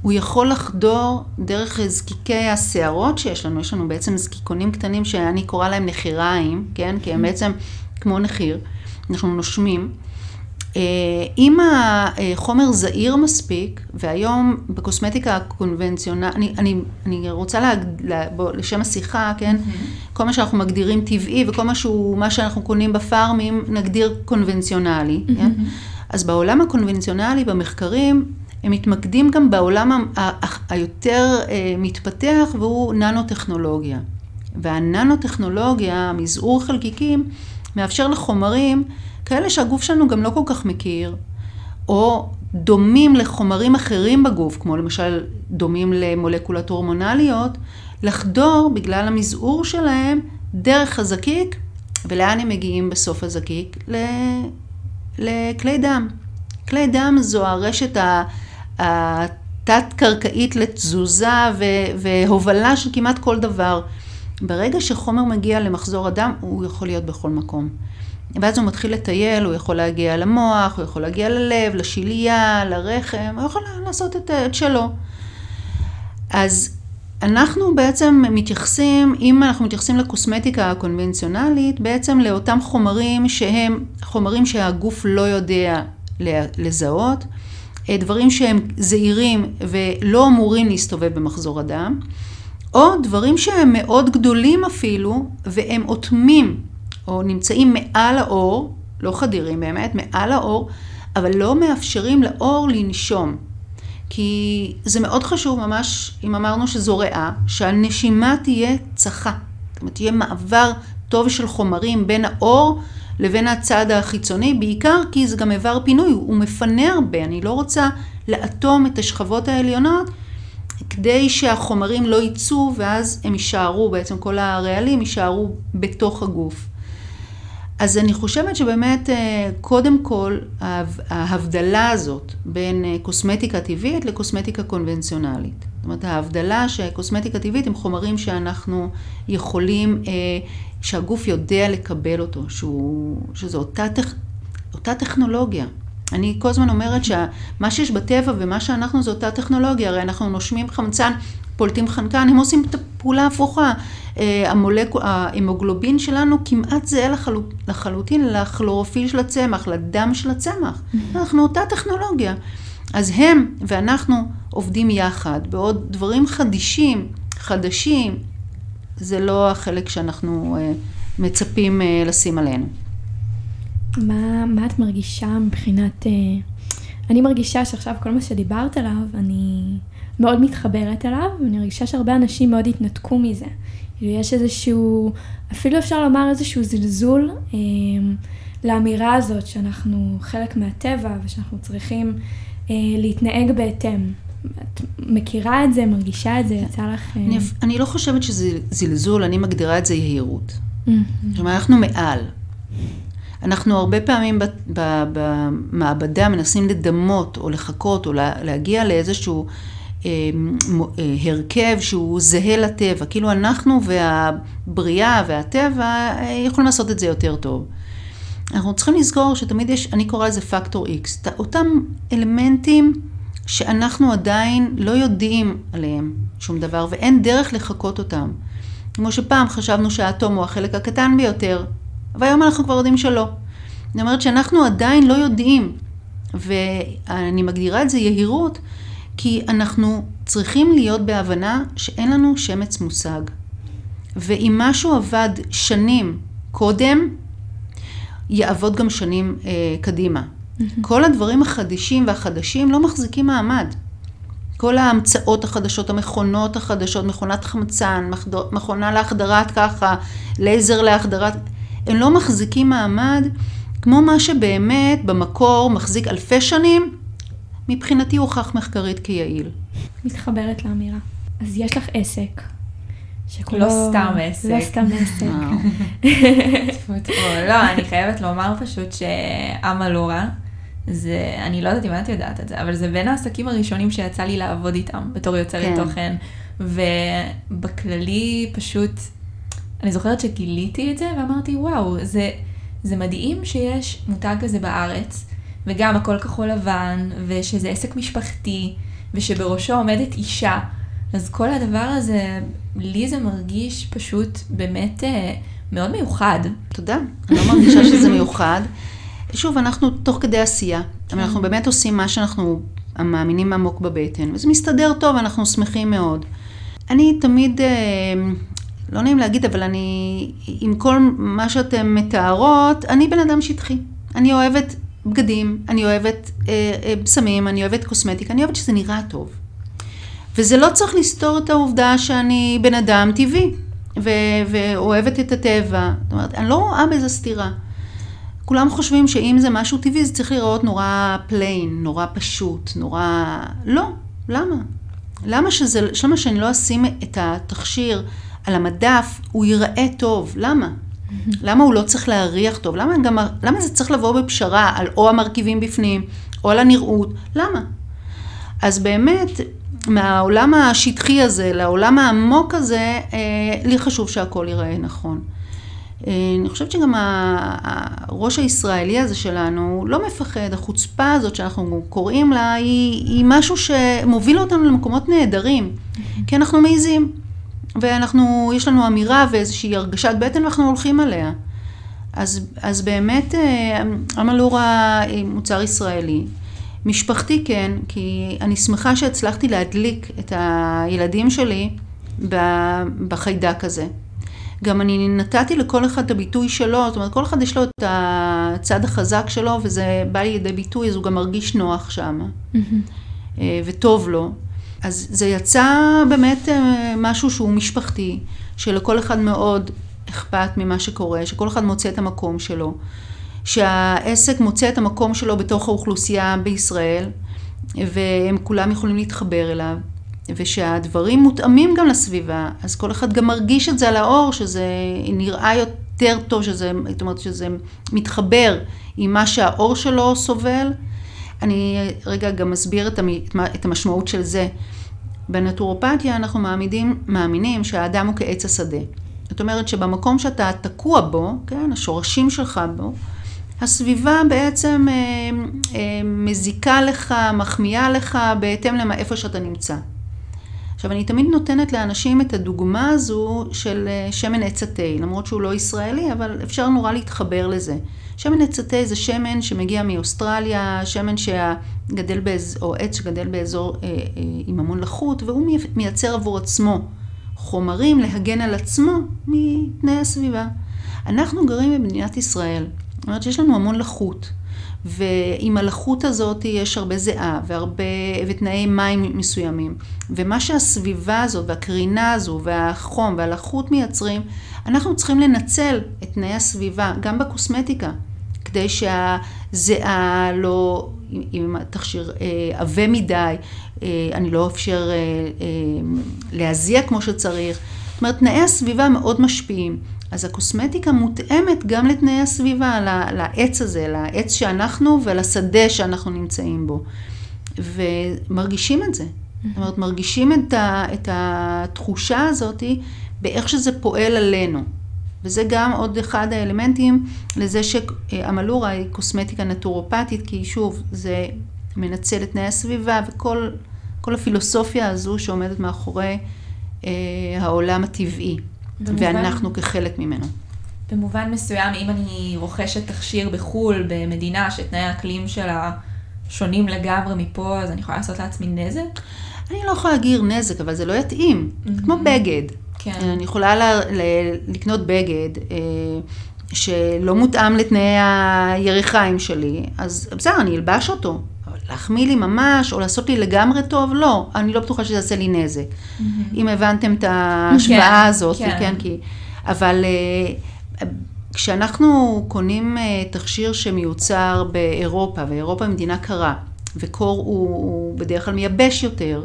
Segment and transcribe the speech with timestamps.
[0.03, 5.69] הוא יכול לחדור דרך זקיקי השערות שיש לנו, יש לנו בעצם זקיקונים קטנים שאני קוראה
[5.69, 6.97] להם נחיריים, כן?
[7.03, 7.23] כי הם.
[7.23, 7.53] בעצם
[8.01, 8.59] כמו נחיר,
[9.11, 9.93] אנחנו נושמים.
[10.77, 10.83] אה,
[11.39, 16.75] אם החומר זעיר מספיק, והיום בקוסמטיקה הקונבנציונלית, אני, אני,
[17.07, 19.57] אני רוצה לה, לה, בוא, לשם השיחה, כן?
[19.57, 20.11] Mm-hmm.
[20.13, 25.37] כל מה שאנחנו מגדירים טבעי וכל מה שהוא, מה שאנחנו קונים בפארמים, נגדיר קונבנציונלי, mm-hmm.
[25.37, 25.53] כן?
[26.09, 28.25] אז בעולם הקונבנציונלי, במחקרים,
[28.65, 30.07] הם מתמקדים גם בעולם
[30.69, 33.99] היותר אה, מתפתח, והוא ננו-טכנולוגיה.
[34.57, 37.25] והננו-טכנולוגיה, מזעור חלקיקים,
[37.77, 38.85] מאפשר לחומרים
[39.31, 41.17] כאלה שהגוף שלנו גם לא כל כך מכיר,
[41.89, 47.59] או דומים לחומרים אחרים בגוף, כמו למשל דומים למולקולות הורמונליות,
[48.03, 50.21] לחדור בגלל המזעור שלהם
[50.55, 51.57] דרך הזקיק,
[52.05, 53.77] ולאן הם מגיעים בסוף הזקיק?
[55.19, 56.09] לכלי דם.
[56.69, 57.97] כלי דם זו הרשת
[58.79, 61.29] התת-קרקעית לתזוזה
[61.99, 63.83] והובלה של כמעט כל דבר.
[64.43, 67.69] ברגע שחומר מגיע למחזור הדם, הוא יכול להיות בכל מקום.
[68.37, 73.47] ואז הוא מתחיל לטייל, הוא יכול להגיע למוח, הוא יכול להגיע ללב, לשלייה, לרחם, הוא
[73.47, 74.93] יכול לעשות את, את שלו.
[76.31, 76.77] אז
[77.23, 85.21] אנחנו בעצם מתייחסים, אם אנחנו מתייחסים לקוסמטיקה הקונבנציונלית, בעצם לאותם חומרים שהם חומרים שהגוף לא
[85.21, 85.83] יודע
[86.59, 87.25] לזהות,
[87.91, 92.01] דברים שהם זעירים ולא אמורים להסתובב במחזור הדם,
[92.75, 96.61] או דברים שהם מאוד גדולים אפילו, והם אוטמים
[97.11, 100.69] או נמצאים מעל האור, לא חדירים באמת, מעל האור,
[101.17, 103.37] אבל לא מאפשרים לאור לנשום.
[104.09, 109.33] כי זה מאוד חשוב ממש, אם אמרנו שזו ריאה, שהנשימה תהיה צחה.
[109.73, 110.73] זאת אומרת, תהיה מעבר
[111.09, 112.81] טוב של חומרים בין האור
[113.19, 117.89] לבין הצד החיצוני, בעיקר כי זה גם איבר פינוי, הוא מפנה הרבה, אני לא רוצה
[118.29, 120.11] לאטום את השכבות העליונות
[120.91, 126.70] כדי שהחומרים לא יצאו ואז הם יישארו, בעצם כל הרעלים יישארו בתוך הגוף.
[127.81, 130.39] אז אני חושבת שבאמת אה, קודם כל
[131.11, 135.65] ההבדלה הזאת בין אה, קוסמטיקה טבעית לקוסמטיקה קונבנציונלית.
[135.77, 138.91] זאת אומרת ההבדלה שקוסמטיקה טבעית הם חומרים שאנחנו
[139.29, 140.13] יכולים, אה,
[140.81, 144.15] שהגוף יודע לקבל אותו, שהוא, שזו אותה, טכ,
[144.75, 145.67] אותה טכנולוגיה.
[146.13, 150.69] אני כל הזמן אומרת שמה שיש בטבע ומה שאנחנו זה אותה טכנולוגיה, הרי אנחנו נושמים
[150.69, 151.13] חמצן,
[151.61, 153.73] פולטים חנקן, הם עושים את הפעולה ההפוכה.
[154.19, 154.91] אה, המולק...
[155.03, 157.55] ההמוגלובין שלנו כמעט זהה לחלוט...
[157.69, 160.83] לחלוטין לכלורופיל של הצמח, לדם של הצמח.
[160.83, 161.19] Mm-hmm.
[161.19, 162.35] אנחנו אותה טכנולוגיה.
[162.95, 164.15] אז הם ואנחנו
[164.51, 168.17] עובדים יחד, בעוד דברים חדישים, חדשים,
[168.97, 170.73] זה לא החלק שאנחנו אה,
[171.19, 172.67] מצפים אה, לשים עלינו.
[173.97, 176.07] מה, מה את מרגישה מבחינת...
[177.11, 179.77] אני מרגישה שעכשיו כל מה שדיברת עליו, אני
[180.21, 183.47] מאוד מתחברת אליו, ואני מרגישה שהרבה אנשים מאוד התנתקו מזה.
[184.01, 185.13] יש איזשהו,
[185.53, 187.59] אפילו אפשר לומר איזשהו זלזול אה,
[188.65, 192.19] לאמירה הזאת שאנחנו חלק מהטבע ושאנחנו צריכים
[192.71, 194.13] אה, להתנהג בהתאם.
[194.47, 197.17] את מכירה את זה, מרגישה את זה, יצא לך...
[197.17, 197.23] אה...
[197.23, 200.53] אני, אני לא חושבת שזה זלזול, אני מגדירה את זה יהירות.
[200.53, 200.91] Mm-hmm.
[201.37, 202.21] כלומר, אנחנו מעל.
[203.43, 204.39] אנחנו הרבה פעמים
[205.13, 209.47] במעבדה מנסים לדמות או לחכות או להגיע לאיזשהו
[211.25, 217.67] הרכב שהוא זהה לטבע, כאילו אנחנו והבריאה והטבע אה, יכולים לעשות את זה יותר טוב.
[218.55, 221.67] אנחנו צריכים לזכור שתמיד יש, אני קוראה לזה פקטור X, אותם
[222.13, 222.93] אלמנטים
[223.47, 228.31] שאנחנו עדיין לא יודעים עליהם שום דבר ואין דרך לחקות אותם.
[228.95, 231.65] כמו שפעם חשבנו שהאטום הוא החלק הקטן ביותר,
[232.15, 233.29] והיום אנחנו כבר יודעים שלא.
[233.93, 235.73] זאת אומרת שאנחנו עדיין לא יודעים,
[236.35, 238.59] ואני מגדירה את זה יהירות,
[239.23, 243.21] כי אנחנו צריכים להיות בהבנה שאין לנו שמץ מושג.
[244.17, 246.19] ואם משהו עבד שנים
[246.51, 247.09] קודם,
[248.31, 249.51] יעבוד גם שנים אה,
[249.81, 250.23] קדימה.
[250.23, 250.63] Mm-hmm.
[250.81, 253.75] כל הדברים החדישים והחדשים לא מחזיקים מעמד.
[254.57, 258.11] כל ההמצאות החדשות, המכונות החדשות, מכונת חמצן,
[258.53, 259.95] מכונה להחדרת ככה,
[260.39, 261.35] לייזר להחדרת,
[261.87, 263.25] הם לא מחזיקים מעמד
[263.83, 267.00] כמו מה שבאמת במקור מחזיק אלפי שנים,
[267.71, 269.51] מבחינתי הוכח מחקרית כיעיל.
[270.05, 270.99] מתחברת לאמירה.
[271.41, 272.43] אז יש לך עסק.
[273.29, 273.67] שכולו...
[273.67, 274.49] לא סתם עסק.
[274.51, 275.27] לא סתם עסק.
[277.03, 277.13] טפו.
[277.49, 280.29] לא, אני חייבת לומר פשוט שאמלורה,
[280.87, 284.23] זה, אני לא יודעת אם את יודעת את זה, אבל זה בין העסקים הראשונים שיצא
[284.23, 285.85] לי לעבוד איתם בתור יוצרת כן.
[285.85, 286.17] תוכן.
[286.61, 289.01] ובכללי פשוט,
[289.83, 292.31] אני זוכרת שגיליתי את זה ואמרתי, וואו, זה,
[292.83, 295.27] זה מדהים שיש מותג כזה בארץ,
[295.67, 298.75] וגם הכל כחול לבן, ושזה עסק משפחתי,
[299.15, 300.59] ושבראשו עומדת אישה.
[301.13, 302.41] אז כל הדבר הזה,
[302.77, 305.35] לי זה מרגיש פשוט באמת אה,
[305.73, 306.41] מאוד מיוחד.
[306.75, 306.99] תודה,
[307.29, 308.61] אני לא מרגישה שזה מיוחד.
[309.33, 311.19] שוב, אנחנו תוך כדי עשייה, כן.
[311.19, 312.61] אנחנו באמת עושים מה שאנחנו
[312.99, 316.25] מאמינים עמוק בבטן, וזה מסתדר טוב, אנחנו שמחים מאוד.
[316.91, 317.67] אני תמיד, אה,
[318.93, 323.79] לא נעים להגיד, אבל אני, עם כל מה שאתן מתארות, אני בן אדם שטחי.
[324.15, 324.77] אני אוהבת
[325.11, 329.31] בגדים, אני אוהבת אה, בשמים, אני אוהבת קוסמטיקה, אני אוהבת שזה נראה טוב.
[330.39, 333.55] וזה לא צריך לסתור את העובדה שאני בן אדם טבעי,
[333.99, 334.11] ו-
[334.51, 335.93] ואוהבת את הטבע.
[336.03, 337.51] זאת אומרת, אני לא רואה בזה סתירה.
[338.45, 343.39] כולם חושבים שאם זה משהו טבעי, זה צריך להיראות נורא plain, נורא פשוט, נורא...
[343.65, 343.89] לא,
[344.29, 344.57] למה?
[345.27, 348.07] למה, שזה, למה שאני לא אשים את התכשיר
[348.47, 350.33] על המדף, הוא ייראה טוב?
[350.37, 350.71] למה?
[351.43, 352.77] למה הוא לא צריך להריח טוב?
[352.77, 356.03] למה, גם, למה זה צריך לבוא בפשרה על או המרכיבים בפנים,
[356.45, 357.13] או על הנראות?
[357.35, 357.61] למה?
[358.63, 359.41] אז באמת,
[359.87, 363.19] מהעולם השטחי הזה לעולם העמוק הזה, אה,
[363.65, 365.21] לי חשוב שהכל ייראה נכון.
[366.07, 372.53] אה, אני חושבת שגם הראש הישראלי הזה שלנו לא מפחד, החוצפה הזאת שאנחנו קוראים לה,
[372.53, 375.73] היא, היא משהו שמוביל אותנו למקומות נהדרים,
[376.27, 377.13] כי אנחנו מעיזים,
[377.81, 381.33] ואנחנו, יש לנו אמירה ואיזושהי הרגשת בטן ואנחנו הולכים עליה.
[382.13, 383.83] אז, אז באמת אה,
[384.21, 386.25] אמלורה היא מוצר ישראלי.
[386.87, 391.71] משפחתי כן, כי אני שמחה שהצלחתי להדליק את הילדים שלי
[393.09, 393.87] בחיידק הזה.
[394.65, 397.83] גם אני נתתי לכל אחד את הביטוי שלו, זאת אומרת, כל אחד יש לו את
[397.87, 402.21] הצד החזק שלו, וזה בא לידי ביטוי, אז הוא גם מרגיש נוח שם,
[402.55, 403.39] mm-hmm.
[403.65, 404.33] וטוב לו.
[404.83, 405.65] אז זה יצא
[406.09, 408.21] באמת אה, משהו שהוא משפחתי,
[408.57, 409.71] שלכל אחד מאוד
[410.09, 412.75] אכפת ממה שקורה, שכל אחד מוצא את המקום שלו,
[413.45, 417.05] שהעסק מוצא את המקום שלו בתוך האוכלוסייה בישראל,
[417.75, 419.77] והם כולם יכולים להתחבר אליו.
[420.37, 424.65] ושהדברים מותאמים גם לסביבה, אז כל אחד גם מרגיש את זה על האור, שזה
[425.13, 427.49] נראה יותר טוב, שזה, זאת אומרת, שזה
[427.93, 428.59] מתחבר
[428.97, 430.73] עם מה שהאור שלו סובל.
[431.43, 432.89] אני רגע גם אסביר
[433.55, 434.49] את המשמעות של זה.
[435.29, 438.79] בנטורופתיה אנחנו מעמידים, מאמינים שהאדם הוא כעץ השדה.
[439.31, 442.93] זאת אומרת שבמקום שאתה תקוע בו, כן, השורשים שלך בו,
[443.61, 444.95] הסביבה בעצם אה,
[445.75, 449.77] אה, מזיקה לך, מחמיאה לך בהתאם לאיפה שאתה נמצא.
[450.81, 455.41] עכשיו, אני תמיד נותנת לאנשים את הדוגמה הזו של אה, שמן עץ התה, למרות שהוא
[455.41, 457.79] לא ישראלי, אבל אפשר נורא להתחבר לזה.
[458.17, 463.89] שמן עץ התה זה שמן שמגיע מאוסטרליה, שמן שגדל באזור, או עץ שגדל באזור אה,
[463.89, 463.95] אה,
[464.47, 466.81] עם המון לחות, והוא מייצר עבור עצמו
[467.35, 468.93] חומרים להגן על עצמו
[469.27, 470.47] מתנאי הסביבה.
[471.07, 474.31] אנחנו גרים במדינת ישראל, זאת אומרת שיש לנו המון לחות.
[474.85, 477.85] ועם הלחות הזאת יש הרבה זיעה והרבה,
[478.27, 479.75] ותנאי מים מסוימים.
[480.11, 484.23] ומה שהסביבה הזאת והקרינה הזו והחום והלחות מייצרים,
[484.67, 487.91] אנחנו צריכים לנצל את תנאי הסביבה, גם בקוסמטיקה,
[488.45, 490.89] כדי שהזיעה לא,
[491.33, 493.35] אם התכשיר אה, עבה מדי,
[493.83, 494.97] אה, אני לא אאפשר אה,
[496.33, 497.59] להזיע כמו שצריך.
[497.93, 499.79] זאת אומרת, תנאי הסביבה מאוד משפיעים.
[500.11, 502.81] אז הקוסמטיקה מותאמת גם לתנאי הסביבה,
[503.13, 506.83] לעץ הזה, לעץ שאנחנו ולשדה שאנחנו נמצאים בו.
[507.59, 509.05] ומרגישים את זה.
[509.05, 512.63] זאת אומרת, מרגישים את, ה, את התחושה הזאת
[513.23, 514.63] באיך שזה פועל עלינו.
[515.25, 521.27] וזה גם עוד אחד האלמנטים לזה שעמלורה היא קוסמטיקה נטורופטית, כי שוב, זה
[521.77, 526.19] מנצל את תנאי הסביבה וכל הפילוסופיה הזו שעומדת מאחורי
[526.85, 526.91] אה,
[527.41, 528.37] העולם הטבעי.
[528.81, 530.27] במובן, ואנחנו כחלק ממנו.
[530.93, 535.73] במובן מסוים, אם אני רוכשת תכשיר בחו"ל, במדינה שתנאי האקלים שלה
[536.29, 539.01] שונים לגמרי מפה, אז אני יכולה לעשות לעצמי נזק?
[539.51, 541.51] אני לא יכולה להגיד נזק, אבל זה לא יתאים.
[541.67, 541.71] Mm-hmm.
[541.85, 542.43] כמו בגד.
[542.79, 542.93] כן.
[543.03, 545.57] אני יכולה ל- ל- לקנות בגד אה,
[546.53, 547.97] שלא מותאם לתנאי
[548.55, 551.23] היריחיים שלי, אז בסדר, אני אלבש אותו.
[551.71, 555.29] להחמיא לי ממש, או לעשות לי לגמרי טוב, לא, אני לא בטוחה שזה יעשה לי
[555.29, 555.63] נזק.
[555.71, 556.03] Mm-hmm.
[556.35, 558.57] אם הבנתם את ההשוואה כן, הזאת, כן.
[558.59, 558.99] כן, כי...
[559.47, 559.85] אבל
[560.81, 560.85] uh,
[561.35, 566.35] כשאנחנו קונים uh, תכשיר שמיוצר באירופה, ואירופה היא מדינה קרה,
[566.77, 569.25] וקור הוא, הוא בדרך כלל מייבש יותר,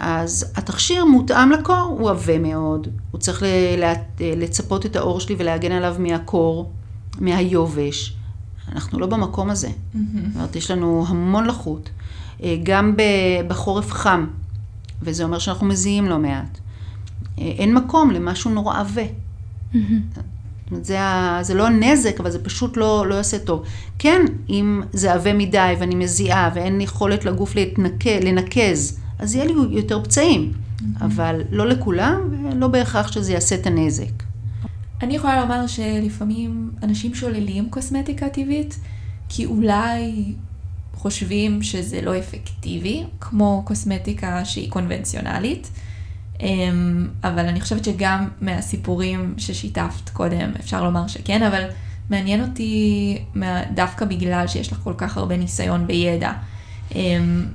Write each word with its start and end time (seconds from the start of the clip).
אז 0.00 0.52
התכשיר 0.56 1.04
מותאם 1.04 1.50
לקור, 1.50 1.96
הוא 1.98 2.10
עבה 2.10 2.38
מאוד, 2.38 2.88
הוא 3.10 3.20
צריך 3.20 3.42
לצפות 4.20 4.86
את 4.86 4.96
האור 4.96 5.20
שלי 5.20 5.34
ולהגן 5.38 5.72
עליו 5.72 5.96
מהקור, 5.98 6.70
מהיובש. 7.18 8.16
אנחנו 8.72 8.98
לא 8.98 9.06
במקום 9.06 9.50
הזה. 9.50 9.68
Mm-hmm. 9.68 9.98
זאת 10.14 10.34
אומרת, 10.34 10.56
יש 10.56 10.70
לנו 10.70 11.04
המון 11.08 11.44
לחות. 11.44 11.90
אה, 12.42 12.56
גם 12.62 12.94
בחורף 13.48 13.92
חם, 13.92 14.26
וזה 15.02 15.24
אומר 15.24 15.38
שאנחנו 15.38 15.66
מזיעים 15.66 16.08
לא 16.08 16.18
מעט. 16.18 16.58
אה, 17.38 17.44
אין 17.44 17.74
מקום 17.74 18.10
למשהו 18.10 18.50
נורא 18.50 18.78
עבה. 18.78 19.02
Mm-hmm. 19.72 19.76
זה, 20.82 20.98
זה 21.42 21.54
לא 21.54 21.68
נזק, 21.68 22.20
אבל 22.20 22.30
זה 22.30 22.44
פשוט 22.44 22.76
לא, 22.76 23.06
לא 23.08 23.14
יעשה 23.14 23.38
טוב. 23.38 23.62
כן, 23.98 24.22
אם 24.48 24.82
זה 24.92 25.12
עבה 25.12 25.32
מדי 25.32 25.74
ואני 25.80 25.94
מזיעה 25.94 26.50
ואין 26.54 26.80
יכולת 26.80 27.24
לגוף 27.24 27.54
להתנק, 27.54 28.06
לנקז, 28.06 29.00
אז 29.18 29.34
יהיה 29.34 29.44
לי 29.44 29.52
יותר 29.70 30.04
פצעים. 30.04 30.52
Mm-hmm. 30.52 31.04
אבל 31.04 31.40
לא 31.50 31.66
לכולם, 31.66 32.20
ולא 32.30 32.68
בהכרח 32.68 33.12
שזה 33.12 33.32
יעשה 33.32 33.54
את 33.54 33.66
הנזק. 33.66 34.19
אני 35.02 35.16
יכולה 35.16 35.40
לומר 35.40 35.66
שלפעמים 35.66 36.70
אנשים 36.82 37.14
שוללים 37.14 37.70
קוסמטיקה 37.70 38.28
טבעית, 38.28 38.80
כי 39.28 39.46
אולי 39.46 40.32
חושבים 40.94 41.62
שזה 41.62 42.00
לא 42.00 42.18
אפקטיבי, 42.18 43.04
כמו 43.20 43.62
קוסמטיקה 43.66 44.44
שהיא 44.44 44.70
קונבנציונלית. 44.70 45.70
אמ, 46.40 47.08
אבל 47.24 47.46
אני 47.46 47.60
חושבת 47.60 47.84
שגם 47.84 48.28
מהסיפורים 48.40 49.34
ששיתפת 49.38 50.08
קודם, 50.08 50.52
אפשר 50.60 50.84
לומר 50.84 51.06
שכן, 51.06 51.42
אבל 51.42 51.64
מעניין 52.10 52.42
אותי 52.42 53.18
דווקא 53.74 54.04
בגלל 54.04 54.46
שיש 54.46 54.72
לך 54.72 54.78
כל 54.84 54.94
כך 54.96 55.16
הרבה 55.16 55.36
ניסיון 55.36 55.86
בידע. 55.86 56.32
אמ, 56.94 57.46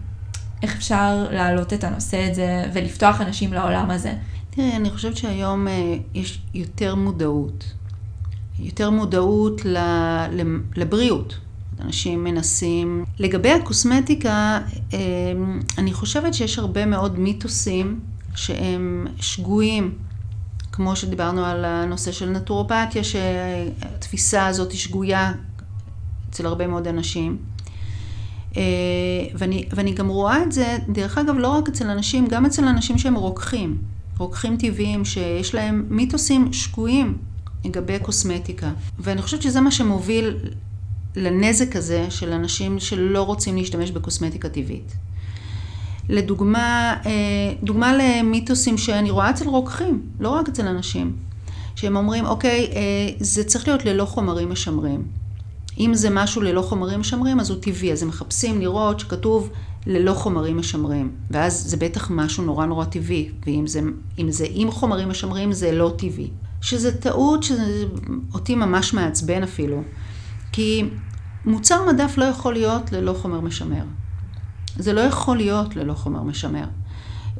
איך 0.63 0.75
אפשר 0.75 1.27
להעלות 1.31 1.73
את 1.73 1.83
הנושא 1.83 2.31
הזה 2.31 2.65
ולפתוח 2.73 3.21
אנשים 3.21 3.53
לעולם 3.53 3.91
הזה? 3.91 4.13
תראי, 4.55 4.75
אני 4.75 4.89
חושבת 4.89 5.17
שהיום 5.17 5.67
אה, 5.67 5.97
יש 6.13 6.41
יותר 6.53 6.95
מודעות. 6.95 7.73
יותר 8.59 8.89
מודעות 8.89 9.61
לבריאות. 10.75 11.37
אנשים 11.81 12.23
מנסים. 12.23 13.05
לגבי 13.19 13.51
הקוסמטיקה, 13.51 14.59
אה, 14.93 14.99
אני 15.77 15.93
חושבת 15.93 16.33
שיש 16.33 16.59
הרבה 16.59 16.85
מאוד 16.85 17.19
מיתוסים 17.19 17.99
שהם 18.35 19.07
שגויים, 19.17 19.93
כמו 20.71 20.95
שדיברנו 20.95 21.45
על 21.45 21.65
הנושא 21.65 22.11
של 22.11 22.29
נטורופתיה, 22.29 23.03
שהתפיסה 23.03 24.47
הזאת 24.47 24.71
היא 24.71 24.79
שגויה 24.79 25.33
אצל 26.29 26.45
הרבה 26.45 26.67
מאוד 26.67 26.87
אנשים. 26.87 27.37
אה, 28.57 28.61
ואני, 29.33 29.65
ואני 29.71 29.93
גם 29.93 30.07
רואה 30.07 30.43
את 30.43 30.51
זה, 30.51 30.77
דרך 30.89 31.17
אגב, 31.17 31.35
לא 31.37 31.47
רק 31.47 31.67
אצל 31.67 31.89
אנשים, 31.89 32.27
גם 32.27 32.45
אצל 32.45 32.67
אנשים 32.67 32.97
שהם 32.97 33.15
רוקחים, 33.15 33.77
רוקחים 34.17 34.57
טבעיים, 34.57 35.05
שיש 35.05 35.55
להם 35.55 35.85
מיתוסים 35.89 36.53
שגויים 36.53 37.17
לגבי 37.65 37.99
קוסמטיקה. 37.99 38.71
ואני 38.99 39.21
חושבת 39.21 39.41
שזה 39.41 39.61
מה 39.61 39.71
שמוביל 39.71 40.37
לנזק 41.15 41.75
הזה 41.75 42.05
של 42.09 42.31
אנשים 42.31 42.79
שלא 42.79 43.23
רוצים 43.23 43.57
להשתמש 43.57 43.91
בקוסמטיקה 43.91 44.49
טבעית. 44.49 44.93
לדוגמה, 46.09 46.95
אה, 47.05 47.11
דוגמה 47.63 47.93
למיתוסים 47.97 48.77
שאני 48.77 49.11
רואה 49.11 49.29
אצל 49.29 49.47
רוקחים, 49.47 50.01
לא 50.19 50.29
רק 50.29 50.49
אצל 50.49 50.67
אנשים, 50.67 51.15
שהם 51.75 51.95
אומרים, 51.95 52.25
אוקיי, 52.25 52.71
אה, 52.75 52.81
זה 53.19 53.43
צריך 53.43 53.67
להיות 53.67 53.85
ללא 53.85 54.05
חומרים 54.05 54.49
משמרים. 54.49 55.03
אם 55.79 55.93
זה 55.93 56.09
משהו 56.09 56.41
ללא 56.41 56.61
חומרים 56.61 56.99
משמרים, 56.99 57.39
אז 57.39 57.49
הוא 57.49 57.57
טבעי, 57.61 57.91
אז 57.91 58.03
הם 58.03 58.09
מחפשים 58.09 58.61
לראות 58.61 58.99
שכתוב 58.99 59.49
ללא 59.85 60.13
חומרים 60.13 60.57
משמרים, 60.57 61.11
ואז 61.31 61.69
זה 61.69 61.77
בטח 61.77 62.11
משהו 62.11 62.43
נורא 62.43 62.65
נורא 62.65 62.85
טבעי, 62.85 63.29
ואם 63.45 63.67
זה, 63.67 63.81
זה 64.29 64.45
עם 64.49 64.71
חומרים 64.71 65.09
משמרים, 65.09 65.51
זה 65.51 65.71
לא 65.71 65.93
טבעי. 65.97 66.29
שזה 66.61 66.97
טעות 67.01 67.43
שאותי 67.43 68.55
ממש 68.55 68.93
מעצבן 68.93 69.43
אפילו, 69.43 69.83
כי 70.51 70.83
מוצר 71.45 71.85
מדף 71.87 72.17
לא 72.17 72.25
יכול 72.25 72.53
להיות 72.53 72.91
ללא 72.91 73.13
חומר 73.13 73.41
משמר. 73.41 73.83
זה 74.77 74.93
לא 74.93 75.01
יכול 75.01 75.37
להיות 75.37 75.75
ללא 75.75 75.93
חומר 75.93 76.23
משמר. 76.23 76.65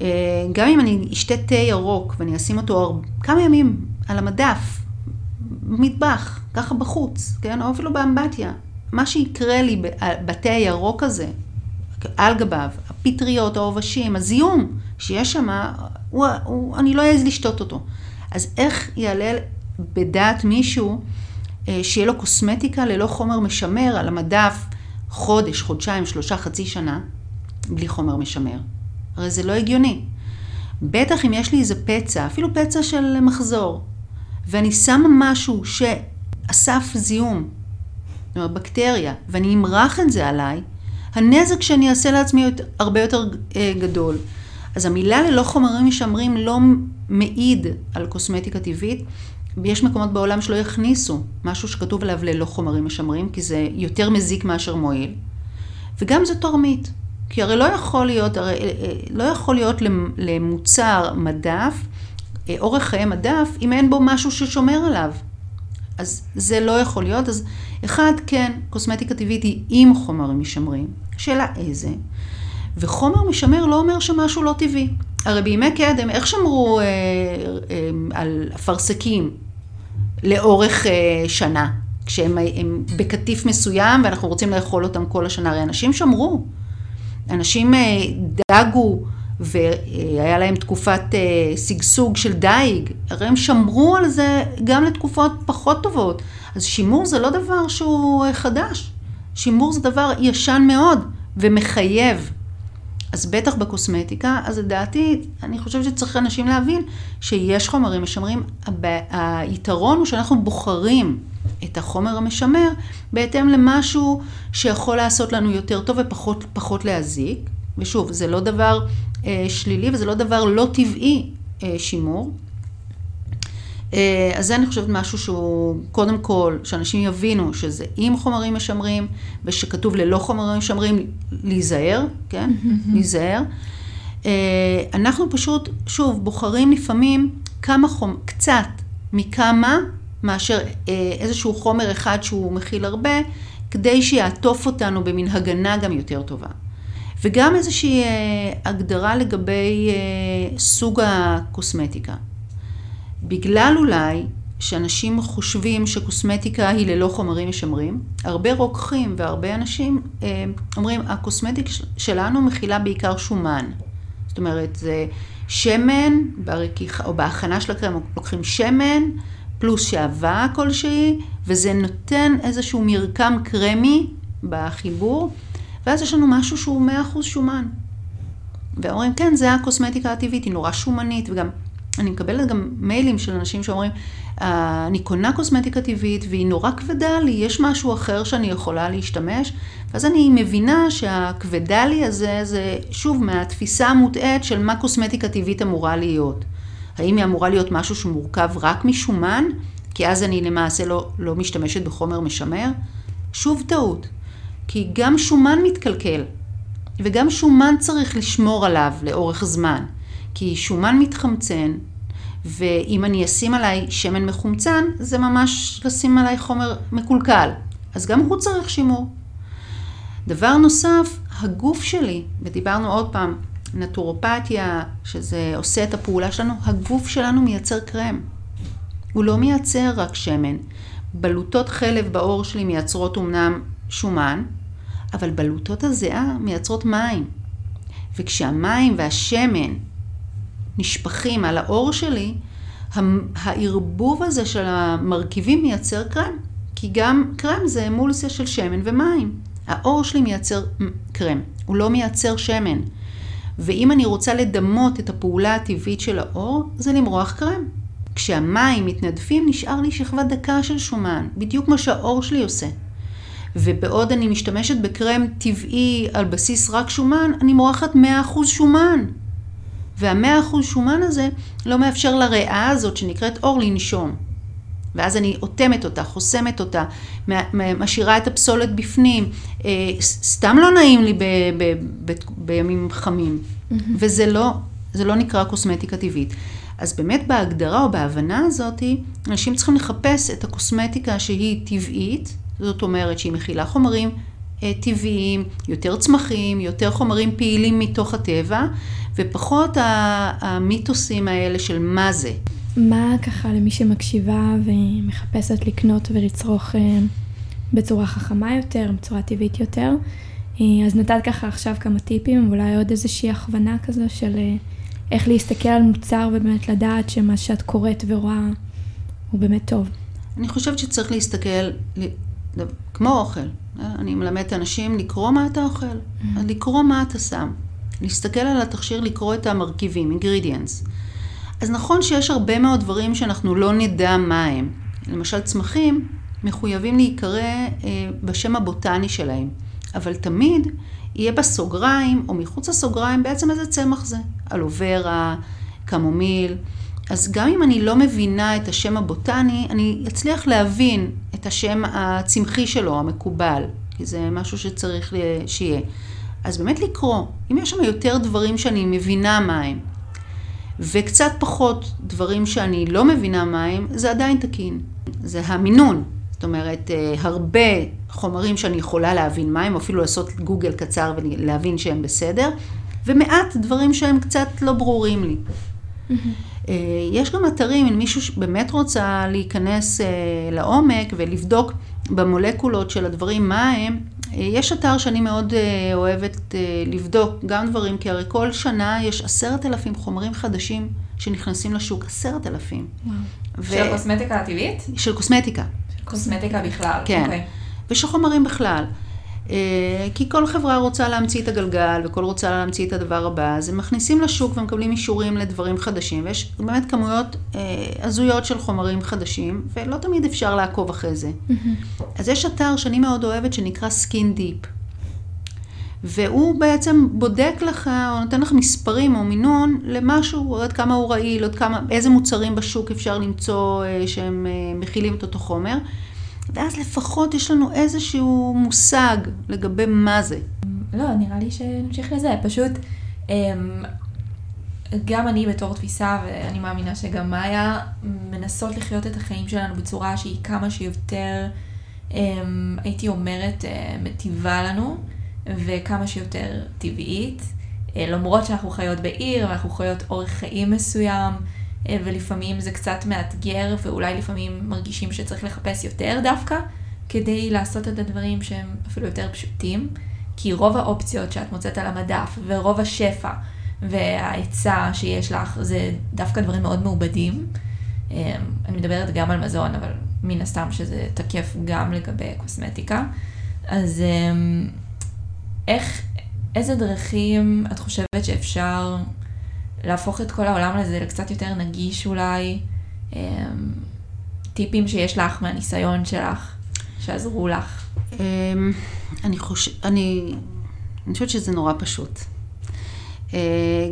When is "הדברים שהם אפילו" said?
457.99-459.05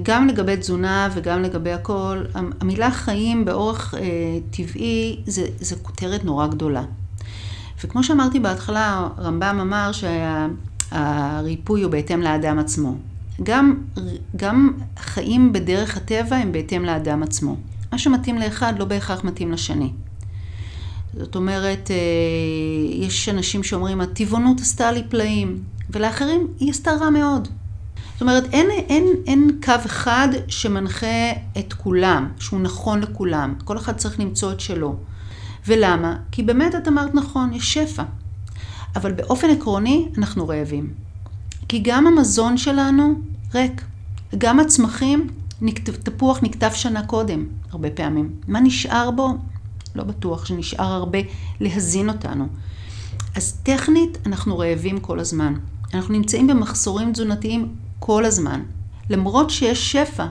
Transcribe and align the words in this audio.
גם 0.03 0.27
לגבי 0.27 0.57
תזונה 0.57 1.09
וגם 1.13 1.41
לגבי 1.41 1.71
הכל, 1.71 2.23
המילה 2.61 2.91
חיים 2.91 3.45
באורח 3.45 3.93
אה, 3.93 3.99
טבעי 4.51 5.21
זה, 5.25 5.45
זה 5.59 5.75
כותרת 5.75 6.25
נורא 6.25 6.47
גדולה. 6.47 6.83
וכמו 7.83 8.03
שאמרתי 8.03 8.39
בהתחלה, 8.39 9.07
רמב"ם 9.19 9.59
אמר 9.61 9.91
שהריפוי 10.91 11.81
הוא 11.81 11.91
בהתאם 11.91 12.21
לאדם 12.21 12.59
עצמו. 12.59 12.95
גם, 13.43 13.83
גם 14.35 14.71
חיים 14.97 15.53
בדרך 15.53 15.97
הטבע 15.97 16.35
הם 16.35 16.51
בהתאם 16.51 16.85
לאדם 16.85 17.23
עצמו. 17.23 17.57
מה 17.91 17.97
שמתאים 17.97 18.37
לאחד 18.37 18.73
לא 18.79 18.85
בהכרח 18.85 19.23
מתאים 19.23 19.51
לשני. 19.51 19.89
זאת 21.13 21.35
אומרת, 21.35 21.91
אה, 21.91 21.95
יש 23.05 23.29
אנשים 23.29 23.63
שאומרים, 23.63 24.01
הטבעונות 24.01 24.59
עשתה 24.59 24.91
לי 24.91 25.03
פלאים, 25.09 25.63
ולאחרים 25.89 26.47
היא 26.59 26.69
עשתה 26.71 26.91
רע 26.91 27.09
מאוד. 27.09 27.47
זאת 28.13 28.21
אומרת, 28.21 28.43
אין, 28.53 28.67
אין, 28.71 29.07
אין 29.27 29.59
קו 29.63 29.73
אחד 29.85 30.27
שמנחה 30.47 31.31
את 31.59 31.73
כולם, 31.73 32.29
שהוא 32.39 32.59
נכון 32.59 33.01
לכולם. 33.01 33.55
כל 33.63 33.77
אחד 33.77 33.97
צריך 33.97 34.19
למצוא 34.19 34.51
את 34.51 34.59
שלו. 34.59 34.95
ולמה? 35.67 36.17
כי 36.31 36.43
באמת 36.43 36.75
את 36.75 36.87
אמרת 36.87 37.15
נכון, 37.15 37.53
יש 37.53 37.73
שפע. 37.73 38.03
אבל 38.95 39.11
באופן 39.11 39.49
עקרוני, 39.49 40.07
אנחנו 40.17 40.47
רעבים. 40.47 40.93
כי 41.67 41.79
גם 41.83 42.07
המזון 42.07 42.57
שלנו 42.57 43.13
ריק. 43.53 43.81
גם 44.37 44.59
הצמחים, 44.59 45.27
תפוח 46.03 46.39
נקטף 46.43 46.73
שנה 46.73 47.05
קודם, 47.05 47.45
הרבה 47.71 47.89
פעמים. 47.89 48.31
מה 48.47 48.59
נשאר 48.59 49.11
בו? 49.11 49.29
לא 49.95 50.03
בטוח 50.03 50.45
שנשאר 50.45 50.85
הרבה 50.85 51.19
להזין 51.59 52.09
אותנו. 52.09 52.47
אז 53.35 53.53
טכנית 53.63 54.17
אנחנו 54.25 54.57
רעבים 54.57 54.99
כל 54.99 55.19
הזמן. 55.19 55.53
אנחנו 55.93 56.13
נמצאים 56.13 56.47
במחסורים 56.47 57.11
תזונתיים 57.11 57.75
כל 57.99 58.25
הזמן. 58.25 58.61
למרות 59.09 59.49
שיש 59.49 59.91
שפע, 59.91 60.25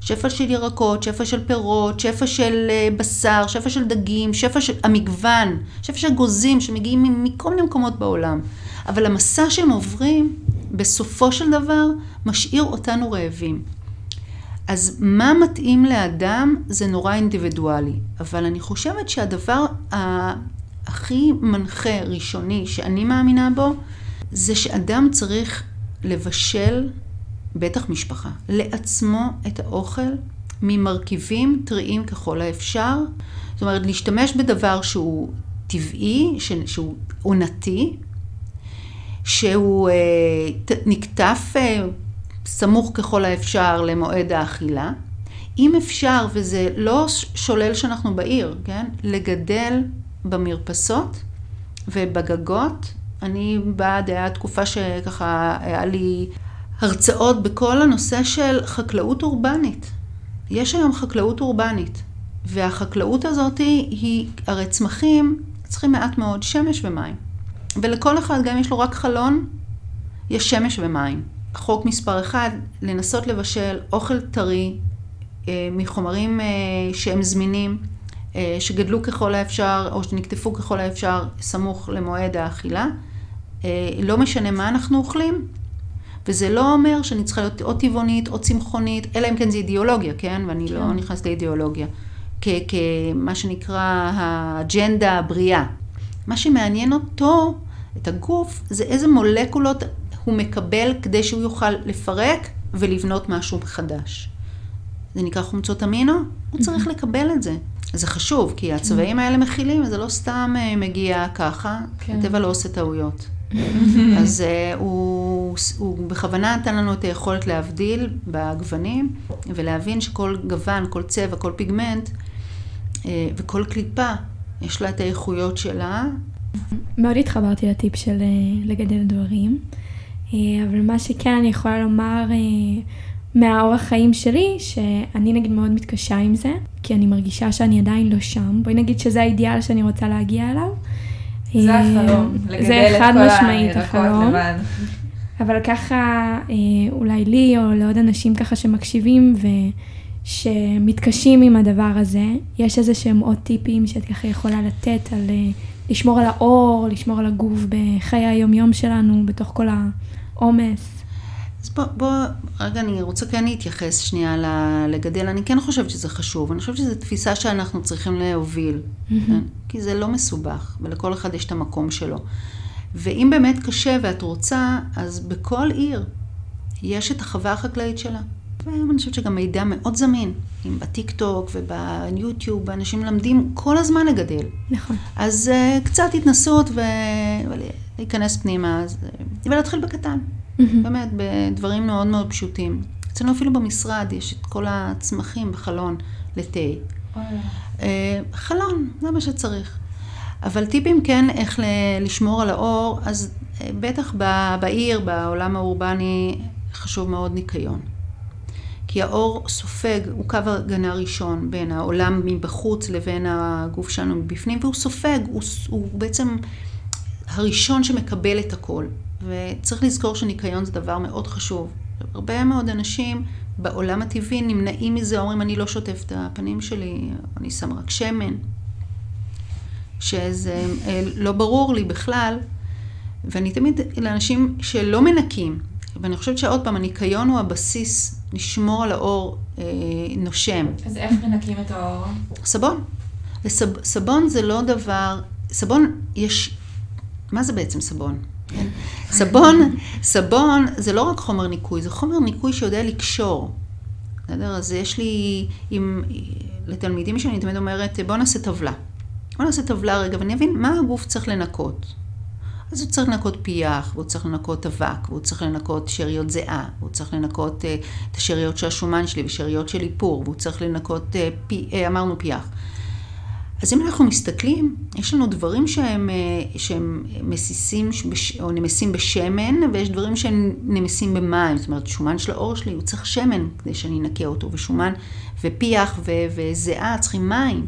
שפע 0.00 0.30
של 0.30 0.50
ירקות, 0.50 1.02
שפע 1.02 1.24
של 1.24 1.46
פירות, 1.46 2.00
שפע 2.00 2.26
של 2.26 2.66
אה, 2.70 2.88
בשר, 2.96 3.44
שפע 3.46 3.70
של 3.70 3.84
דגים, 3.84 4.34
שפע 4.34 4.60
של 4.60 4.72
המגוון, 4.84 5.58
שפע 5.82 5.98
של 5.98 6.14
גוזים 6.14 6.60
שמגיעים 6.60 7.24
מכל 7.24 7.50
מיני 7.50 7.62
מקומות 7.62 7.98
בעולם. 7.98 8.40
אבל 8.88 9.06
המסע 9.06 9.50
שהם 9.50 9.70
עוברים, 9.70 10.36
בסופו 10.70 11.32
של 11.32 11.50
דבר, 11.50 11.86
משאיר 12.26 12.62
אותנו 12.62 13.12
רעבים. 13.12 13.62
אז 14.68 14.96
מה 15.00 15.32
מתאים 15.34 15.84
לאדם 15.84 16.56
זה 16.68 16.86
נורא 16.86 17.14
אינדיבידואלי, 17.14 18.00
אבל 18.20 18.44
אני 18.44 18.60
חושבת 18.60 19.08
שהדבר 19.08 19.66
הכי 20.86 21.32
מנחה 21.40 22.00
ראשוני 22.02 22.66
שאני 22.66 23.04
מאמינה 23.04 23.48
בו, 23.54 23.74
זה 24.32 24.54
שאדם 24.54 25.08
צריך 25.12 25.62
לבשל, 26.04 26.88
בטח 27.56 27.88
משפחה, 27.88 28.30
לעצמו 28.48 29.30
את 29.46 29.60
האוכל 29.60 30.10
ממרכיבים 30.62 31.62
טריים 31.64 32.04
ככל 32.04 32.40
האפשר. 32.40 32.98
זאת 33.52 33.62
אומרת, 33.62 33.86
להשתמש 33.86 34.32
בדבר 34.36 34.82
שהוא 34.82 35.32
טבעי, 35.66 36.36
שהוא 36.66 36.94
עונתי, 37.22 37.96
שהוא 39.30 39.90
אה, 39.90 39.94
נקטף 40.86 41.52
אה, 41.56 41.82
סמוך 42.46 42.90
ככל 42.94 43.24
האפשר 43.24 43.82
למועד 43.82 44.32
האכילה. 44.32 44.92
אם 45.58 45.74
אפשר, 45.76 46.26
וזה 46.32 46.68
לא 46.76 47.06
שולל 47.34 47.74
שאנחנו 47.74 48.14
בעיר, 48.14 48.58
כן? 48.64 48.86
לגדל 49.02 49.82
במרפסות 50.24 51.16
ובגגות. 51.88 52.94
אני 53.22 53.58
בעד, 53.76 54.10
היה 54.10 54.30
תקופה 54.30 54.66
שככה 54.66 55.58
היה 55.60 55.86
לי 55.86 56.28
הרצאות 56.80 57.42
בכל 57.42 57.82
הנושא 57.82 58.22
של 58.24 58.66
חקלאות 58.66 59.22
אורבנית. 59.22 59.90
יש 60.50 60.74
היום 60.74 60.92
חקלאות 60.92 61.40
אורבנית, 61.40 62.02
והחקלאות 62.46 63.24
הזאת 63.24 63.58
היא, 63.58 64.28
הרי 64.46 64.66
צמחים 64.66 65.42
צריכים 65.68 65.92
מעט 65.92 66.18
מאוד 66.18 66.42
שמש 66.42 66.84
ומים. 66.84 67.29
ולכל 67.76 68.18
אחד, 68.18 68.40
גם 68.44 68.58
יש 68.58 68.70
לו 68.70 68.78
רק 68.78 68.94
חלון, 68.94 69.46
יש 70.30 70.50
שמש 70.50 70.78
ומים. 70.78 71.22
חוק 71.54 71.84
מספר 71.84 72.20
אחד, 72.20 72.50
לנסות 72.82 73.26
לבשל 73.26 73.78
אוכל 73.92 74.20
טרי 74.20 74.76
אה, 75.48 75.68
מחומרים 75.72 76.40
אה, 76.40 76.46
שהם 76.92 77.22
זמינים, 77.22 77.78
אה, 78.36 78.56
שגדלו 78.60 79.02
ככל 79.02 79.34
האפשר 79.34 79.88
או 79.92 80.04
שנקטפו 80.04 80.52
ככל 80.52 80.80
האפשר 80.80 81.24
סמוך 81.40 81.88
למועד 81.88 82.36
האכילה. 82.36 82.86
לא 84.02 84.18
משנה 84.18 84.50
מה 84.50 84.68
אנחנו 84.68 84.98
אוכלים, 84.98 85.46
וזה 86.28 86.50
לא 86.50 86.72
אומר 86.72 87.02
שאני 87.02 87.24
צריכה 87.24 87.40
להיות 87.40 87.62
או 87.62 87.74
טבעונית 87.74 88.28
או 88.28 88.38
צמחונית, 88.38 89.16
אלא 89.16 89.28
אם 89.28 89.36
כן 89.36 89.50
זה 89.50 89.56
אידיאולוגיה, 89.56 90.14
כן? 90.18 90.42
ואני 90.46 90.68
לא 90.68 90.80
כן. 90.80 90.86
לא 90.86 90.94
נכנסת 90.94 91.26
לאידיאולוגיה. 91.26 91.86
כמה 92.40 93.34
שנקרא 93.34 94.10
האג'נדה 94.14 95.12
הבריאה. 95.12 95.64
מה 96.30 96.36
שמעניין 96.36 96.92
אותו, 96.92 97.54
את 97.96 98.08
הגוף, 98.08 98.62
זה 98.70 98.84
איזה 98.84 99.08
מולקולות 99.08 99.82
הוא 100.24 100.34
מקבל 100.34 100.94
כדי 101.02 101.22
שהוא 101.22 101.42
יוכל 101.42 101.70
לפרק 101.70 102.48
ולבנות 102.74 103.28
משהו 103.28 103.60
חדש. 103.64 104.28
זה 105.14 105.22
נקרא 105.22 105.42
חומצות 105.42 105.82
אמינו, 105.82 106.12
הוא 106.50 106.60
צריך 106.60 106.86
לקבל 106.86 107.30
את 107.32 107.42
זה. 107.42 107.56
זה 107.92 108.06
חשוב, 108.06 108.54
כי 108.56 108.72
הצבעים 108.72 109.18
האלה 109.18 109.36
מכילים, 109.36 109.84
זה 109.84 109.98
לא 109.98 110.08
סתם 110.08 110.54
אה, 110.58 110.76
מגיע 110.76 111.26
ככה, 111.34 111.78
כן. 111.98 112.18
הטבע 112.18 112.38
לא 112.38 112.46
עושה 112.46 112.68
טעויות. 112.68 113.26
אז 114.20 114.44
uh, 114.46 114.78
הוא, 114.78 115.56
הוא 115.78 116.08
בכוונה 116.08 116.56
נתן 116.56 116.76
לנו 116.76 116.92
את 116.92 117.04
היכולת 117.04 117.46
להבדיל 117.46 118.10
בגוונים, 118.26 119.14
ולהבין 119.46 120.00
שכל 120.00 120.36
גוון, 120.46 120.86
כל 120.90 121.02
צבע, 121.02 121.36
כל 121.36 121.52
פיגמנט, 121.56 122.08
uh, 122.08 123.06
וכל 123.36 123.64
קליפה, 123.70 124.12
יש 124.62 124.82
לה 124.82 124.88
את 124.88 125.00
האיכויות 125.00 125.58
שלה. 125.58 126.04
מאוד 126.98 127.16
התחברתי 127.16 127.66
לטיפ 127.66 127.96
של 127.96 128.18
uh, 128.18 128.68
לגדל 128.68 129.02
דברים. 129.04 129.58
אה, 130.34 130.38
אבל 130.68 130.80
מה 130.80 130.98
שכן 130.98 131.36
אני 131.38 131.48
יכולה 131.48 131.82
לומר 131.82 132.24
אה, 132.30 132.82
מהאורח 133.34 133.80
חיים 133.80 134.12
שלי, 134.12 134.56
שאני 134.58 135.32
נגיד 135.32 135.50
מאוד 135.50 135.70
מתקשה 135.70 136.16
עם 136.16 136.34
זה, 136.34 136.52
כי 136.82 136.94
אני 136.94 137.06
מרגישה 137.06 137.52
שאני 137.52 137.78
עדיין 137.78 138.08
לא 138.08 138.20
שם. 138.20 138.62
בואי 138.62 138.74
נגיד 138.74 139.00
שזה 139.00 139.20
האידיאל 139.20 139.60
שאני 139.60 139.82
רוצה 139.82 140.08
להגיע 140.08 140.50
אליו. 140.50 140.68
זה 141.52 141.70
אה, 141.70 141.80
החלום, 141.80 142.36
לגדל 142.48 142.96
את 142.96 143.90
כל 143.90 143.98
הירקות 143.98 144.28
לבד. 144.28 144.54
אבל 145.40 145.60
ככה, 145.64 146.38
אולי 146.92 147.24
לי 147.24 147.58
או 147.58 147.70
לעוד 147.74 147.98
אנשים 147.98 148.34
ככה 148.34 148.56
שמקשיבים 148.56 149.34
ושמתקשים 150.24 151.42
עם 151.42 151.56
הדבר 151.56 151.92
הזה, 151.96 152.24
יש 152.58 152.78
איזה 152.78 152.94
שהם 152.94 153.18
עוד 153.18 153.36
טיפים 153.42 153.86
שאת 153.86 154.04
ככה 154.04 154.28
יכולה 154.28 154.62
לתת 154.62 155.12
על 155.12 155.30
לשמור 155.90 156.20
על 156.20 156.26
האור, 156.26 156.88
לשמור 156.90 157.18
על 157.18 157.26
הגוף 157.26 157.60
בחיי 157.68 158.26
היומיום 158.26 158.72
שלנו, 158.72 159.26
בתוך 159.26 159.50
כל 159.54 159.66
עומס. 160.34 161.00
אז 161.62 161.70
בוא, 161.70 161.84
בוא, 161.96 162.12
רגע, 162.60 162.80
אני 162.80 163.02
רוצה 163.02 163.26
כן 163.26 163.44
להתייחס 163.44 163.98
שנייה 163.98 164.36
לגדל. 164.88 165.26
אני 165.26 165.42
כן 165.42 165.60
חושבת 165.60 165.90
שזה 165.90 166.08
חשוב. 166.08 166.52
אני 166.52 166.60
חושבת 166.60 166.76
שזו 166.76 166.94
תפיסה 166.94 167.36
שאנחנו 167.36 167.82
צריכים 167.82 168.18
להוביל. 168.18 168.78
Mm-hmm. 168.78 169.12
כן? 169.26 169.40
כי 169.68 169.80
זה 169.82 169.94
לא 169.94 170.08
מסובך, 170.08 170.76
ולכל 170.80 171.12
אחד 171.12 171.34
יש 171.34 171.44
את 171.44 171.52
המקום 171.52 171.90
שלו. 171.90 172.18
ואם 172.94 173.28
באמת 173.30 173.58
קשה 173.66 173.96
ואת 174.02 174.22
רוצה, 174.22 174.78
אז 174.96 175.20
בכל 175.20 175.70
עיר 175.70 176.04
יש 176.82 177.12
את 177.12 177.20
החווה 177.20 177.52
החקלאית 177.52 177.98
שלה. 177.98 178.20
ואני 178.64 178.98
חושבת 178.98 179.14
שגם 179.14 179.34
מידע 179.34 179.64
מאוד 179.64 179.96
זמין, 179.96 180.32
אם 180.66 180.78
בטיק 180.78 181.10
טוק 181.10 181.50
וביוטיוב, 181.52 182.70
אנשים 182.70 183.00
מלמדים 183.00 183.50
כל 183.54 183.78
הזמן 183.78 184.06
לגדל. 184.06 184.44
נכון. 184.70 184.96
אז 185.16 185.50
uh, 185.52 185.84
קצת 185.84 186.10
התנסות 186.14 186.70
ו... 186.74 186.80
להיכנס 187.98 188.36
פנימה 188.36 188.82
אז... 188.82 188.98
ולהתחיל 189.46 189.80
בקטן. 189.80 190.18
Mm-hmm. 190.18 190.62
באמת, 190.82 191.08
בדברים 191.16 191.86
מאוד 191.86 192.06
מאוד 192.06 192.30
פשוטים. 192.30 192.82
אצלנו 193.12 193.32
אפילו 193.32 193.52
במשרד 193.52 194.12
יש 194.12 194.32
את 194.32 194.46
כל 194.46 194.64
הצמחים 194.68 195.52
בחלון 195.52 195.96
לתה. 196.36 196.60
אה, 197.82 198.20
חלון, 198.32 198.90
זה 199.00 199.10
מה 199.10 199.20
שצריך. 199.20 199.78
אבל 200.42 200.66
טיפים 200.66 201.00
כן 201.04 201.30
איך 201.30 201.58
ל- 201.60 201.64
לשמור 202.04 202.42
על 202.42 202.50
האור, 202.50 203.00
אז 203.04 203.30
אה, 203.60 203.70
בטח 203.80 204.14
ב- 204.18 204.54
בעיר, 204.60 205.00
בעולם 205.00 205.56
האורבני, 205.56 206.40
חשוב 206.74 207.10
מאוד 207.10 207.34
ניקיון. 207.34 207.80
כי 208.92 209.02
האור 209.02 209.48
סופג, 209.48 210.00
הוא 210.10 210.24
קו 210.28 210.38
הגנה 210.46 210.94
ראשון 210.94 211.50
בין 211.50 211.72
העולם 211.72 212.20
מבחוץ 212.24 212.88
לבין 212.88 213.26
הגוף 213.28 213.88
שלנו 213.88 214.14
מבפנים, 214.14 214.58
והוא 214.62 214.74
סופג, 214.74 215.18
הוא, 215.26 215.42
הוא 215.68 215.88
בעצם 215.92 216.36
הראשון 217.28 217.84
שמקבל 217.84 218.38
את 218.38 218.52
הכל. 218.52 218.86
וצריך 219.28 219.82
לזכור 219.82 220.14
שניקיון 220.14 220.64
זה 220.64 220.72
דבר 220.72 220.98
מאוד 220.98 221.26
חשוב. 221.26 221.70
הרבה 222.14 222.44
מאוד 222.44 222.68
אנשים 222.68 223.24
בעולם 223.58 224.02
הטבעי 224.02 224.42
נמנעים 224.42 224.94
מזה, 224.94 225.20
אומרים 225.20 225.42
אני 225.42 225.56
לא 225.56 225.66
שוטף 225.66 226.02
את 226.06 226.12
הפנים 226.16 226.60
שלי, 226.60 227.10
אני 227.36 227.50
שם 227.50 227.72
רק 227.72 227.90
שמן. 227.90 228.34
שזה 230.00 230.64
אה, 230.86 231.04
לא 231.16 231.32
ברור 231.32 231.74
לי 231.74 231.84
בכלל, 231.84 232.38
ואני 233.24 233.52
תמיד 233.52 233.80
לאנשים 233.96 234.56
שלא 234.60 235.02
מנקים, 235.02 235.58
ואני 236.00 236.16
חושבת 236.16 236.38
שעוד 236.38 236.64
פעם, 236.64 236.76
הניקיון 236.76 237.28
הוא 237.28 237.38
הבסיס 237.38 238.19
לשמור 238.32 238.84
על 238.84 238.92
האור 238.92 239.38
אה, 239.58 239.64
נושם. 240.16 240.66
אז 240.86 240.96
איך 240.96 241.12
מנקים 241.24 241.56
את 241.60 241.70
האור? 241.70 242.04
סבון. 242.44 242.84
וסב, 243.44 243.84
סבון 243.84 244.28
זה 244.28 244.42
לא 244.42 244.62
דבר, 244.62 245.20
סבון 245.52 246.00
יש, 246.16 246.56
מה 247.32 247.42
זה 247.42 247.52
בעצם 247.52 247.80
סבון? 247.80 248.18
כן? 248.48 248.66
סבון, 249.10 249.76
סבון 250.02 250.66
זה 250.76 250.92
לא 250.92 251.02
רק 251.02 251.18
חומר 251.18 251.46
ניקוי, 251.46 251.82
זה 251.82 251.90
חומר 251.90 252.18
ניקוי 252.18 252.52
שיודע 252.52 252.82
לקשור. 252.82 253.54
בסדר? 254.24 254.56
אז 254.56 254.72
יש 254.72 254.98
לי, 254.98 255.46
עם, 255.70 256.02
לתלמידים 256.66 257.18
שלי, 257.18 257.30
אני 257.30 257.40
תמיד 257.40 257.56
אומרת, 257.56 257.98
בואו 258.06 258.18
נעשה 258.18 258.38
טבלה. 258.38 258.72
בואו 259.36 259.48
נעשה 259.48 259.62
טבלה 259.62 259.98
רגע 259.98 260.18
ואני 260.18 260.34
אבין 260.34 260.58
מה 260.58 260.78
הגוף 260.78 261.06
צריך 261.06 261.28
לנקות. 261.28 261.86
אז 262.72 262.80
הוא 262.80 262.90
צריך 262.90 263.08
לנקות 263.08 263.36
פיח, 263.42 263.90
והוא 263.94 264.04
צריך 264.04 264.26
לנקות 264.26 264.66
אבק, 264.66 265.08
והוא 265.08 265.20
צריך 265.20 265.42
לנקות 265.42 265.88
שאריות 265.88 266.30
זיעה, 266.30 266.68
והוא 266.78 266.90
צריך 266.90 267.14
לנקות 267.14 267.62
uh, 267.62 267.66
את 268.10 268.16
השאריות 268.16 268.58
של 268.58 268.66
השומן 268.66 269.06
שלי 269.06 269.22
ושאריות 269.22 269.68
של 269.68 269.80
איפור, 269.80 270.22
והוא 270.24 270.34
צריך 270.34 270.62
לנקות, 270.62 271.02
uh, 271.12 271.16
פי, 271.46 271.68
uh, 271.70 271.86
אמרנו 271.86 272.18
פיח. 272.18 272.48
אז 273.62 273.72
אם 273.72 273.82
אנחנו 273.86 274.04
מסתכלים, 274.04 274.76
יש 274.96 275.14
לנו 275.14 275.26
דברים 275.26 275.66
שהם, 275.66 276.10
uh, 276.54 276.58
שהם 276.58 277.04
מסיסים 277.22 277.90
או 278.40 278.50
נמסים 278.50 278.92
בשמן, 278.92 279.54
ויש 279.72 279.90
דברים 279.90 280.16
שהם 280.16 280.56
נמסים 280.62 281.14
במים. 281.14 281.58
זאת 281.58 281.68
אומרת, 281.68 281.86
שומן 281.86 282.18
של 282.18 282.32
העור 282.32 282.56
שלי, 282.56 282.72
הוא 282.72 282.82
צריך 282.82 283.06
שמן 283.06 283.48
כדי 283.58 283.74
שאני 283.74 284.00
אנקה 284.00 284.26
אותו, 284.26 284.52
ושומן 284.52 284.92
ופיח 285.44 286.00
וזיעה 286.34 286.98
צריכים 286.98 287.28
מים. 287.28 287.66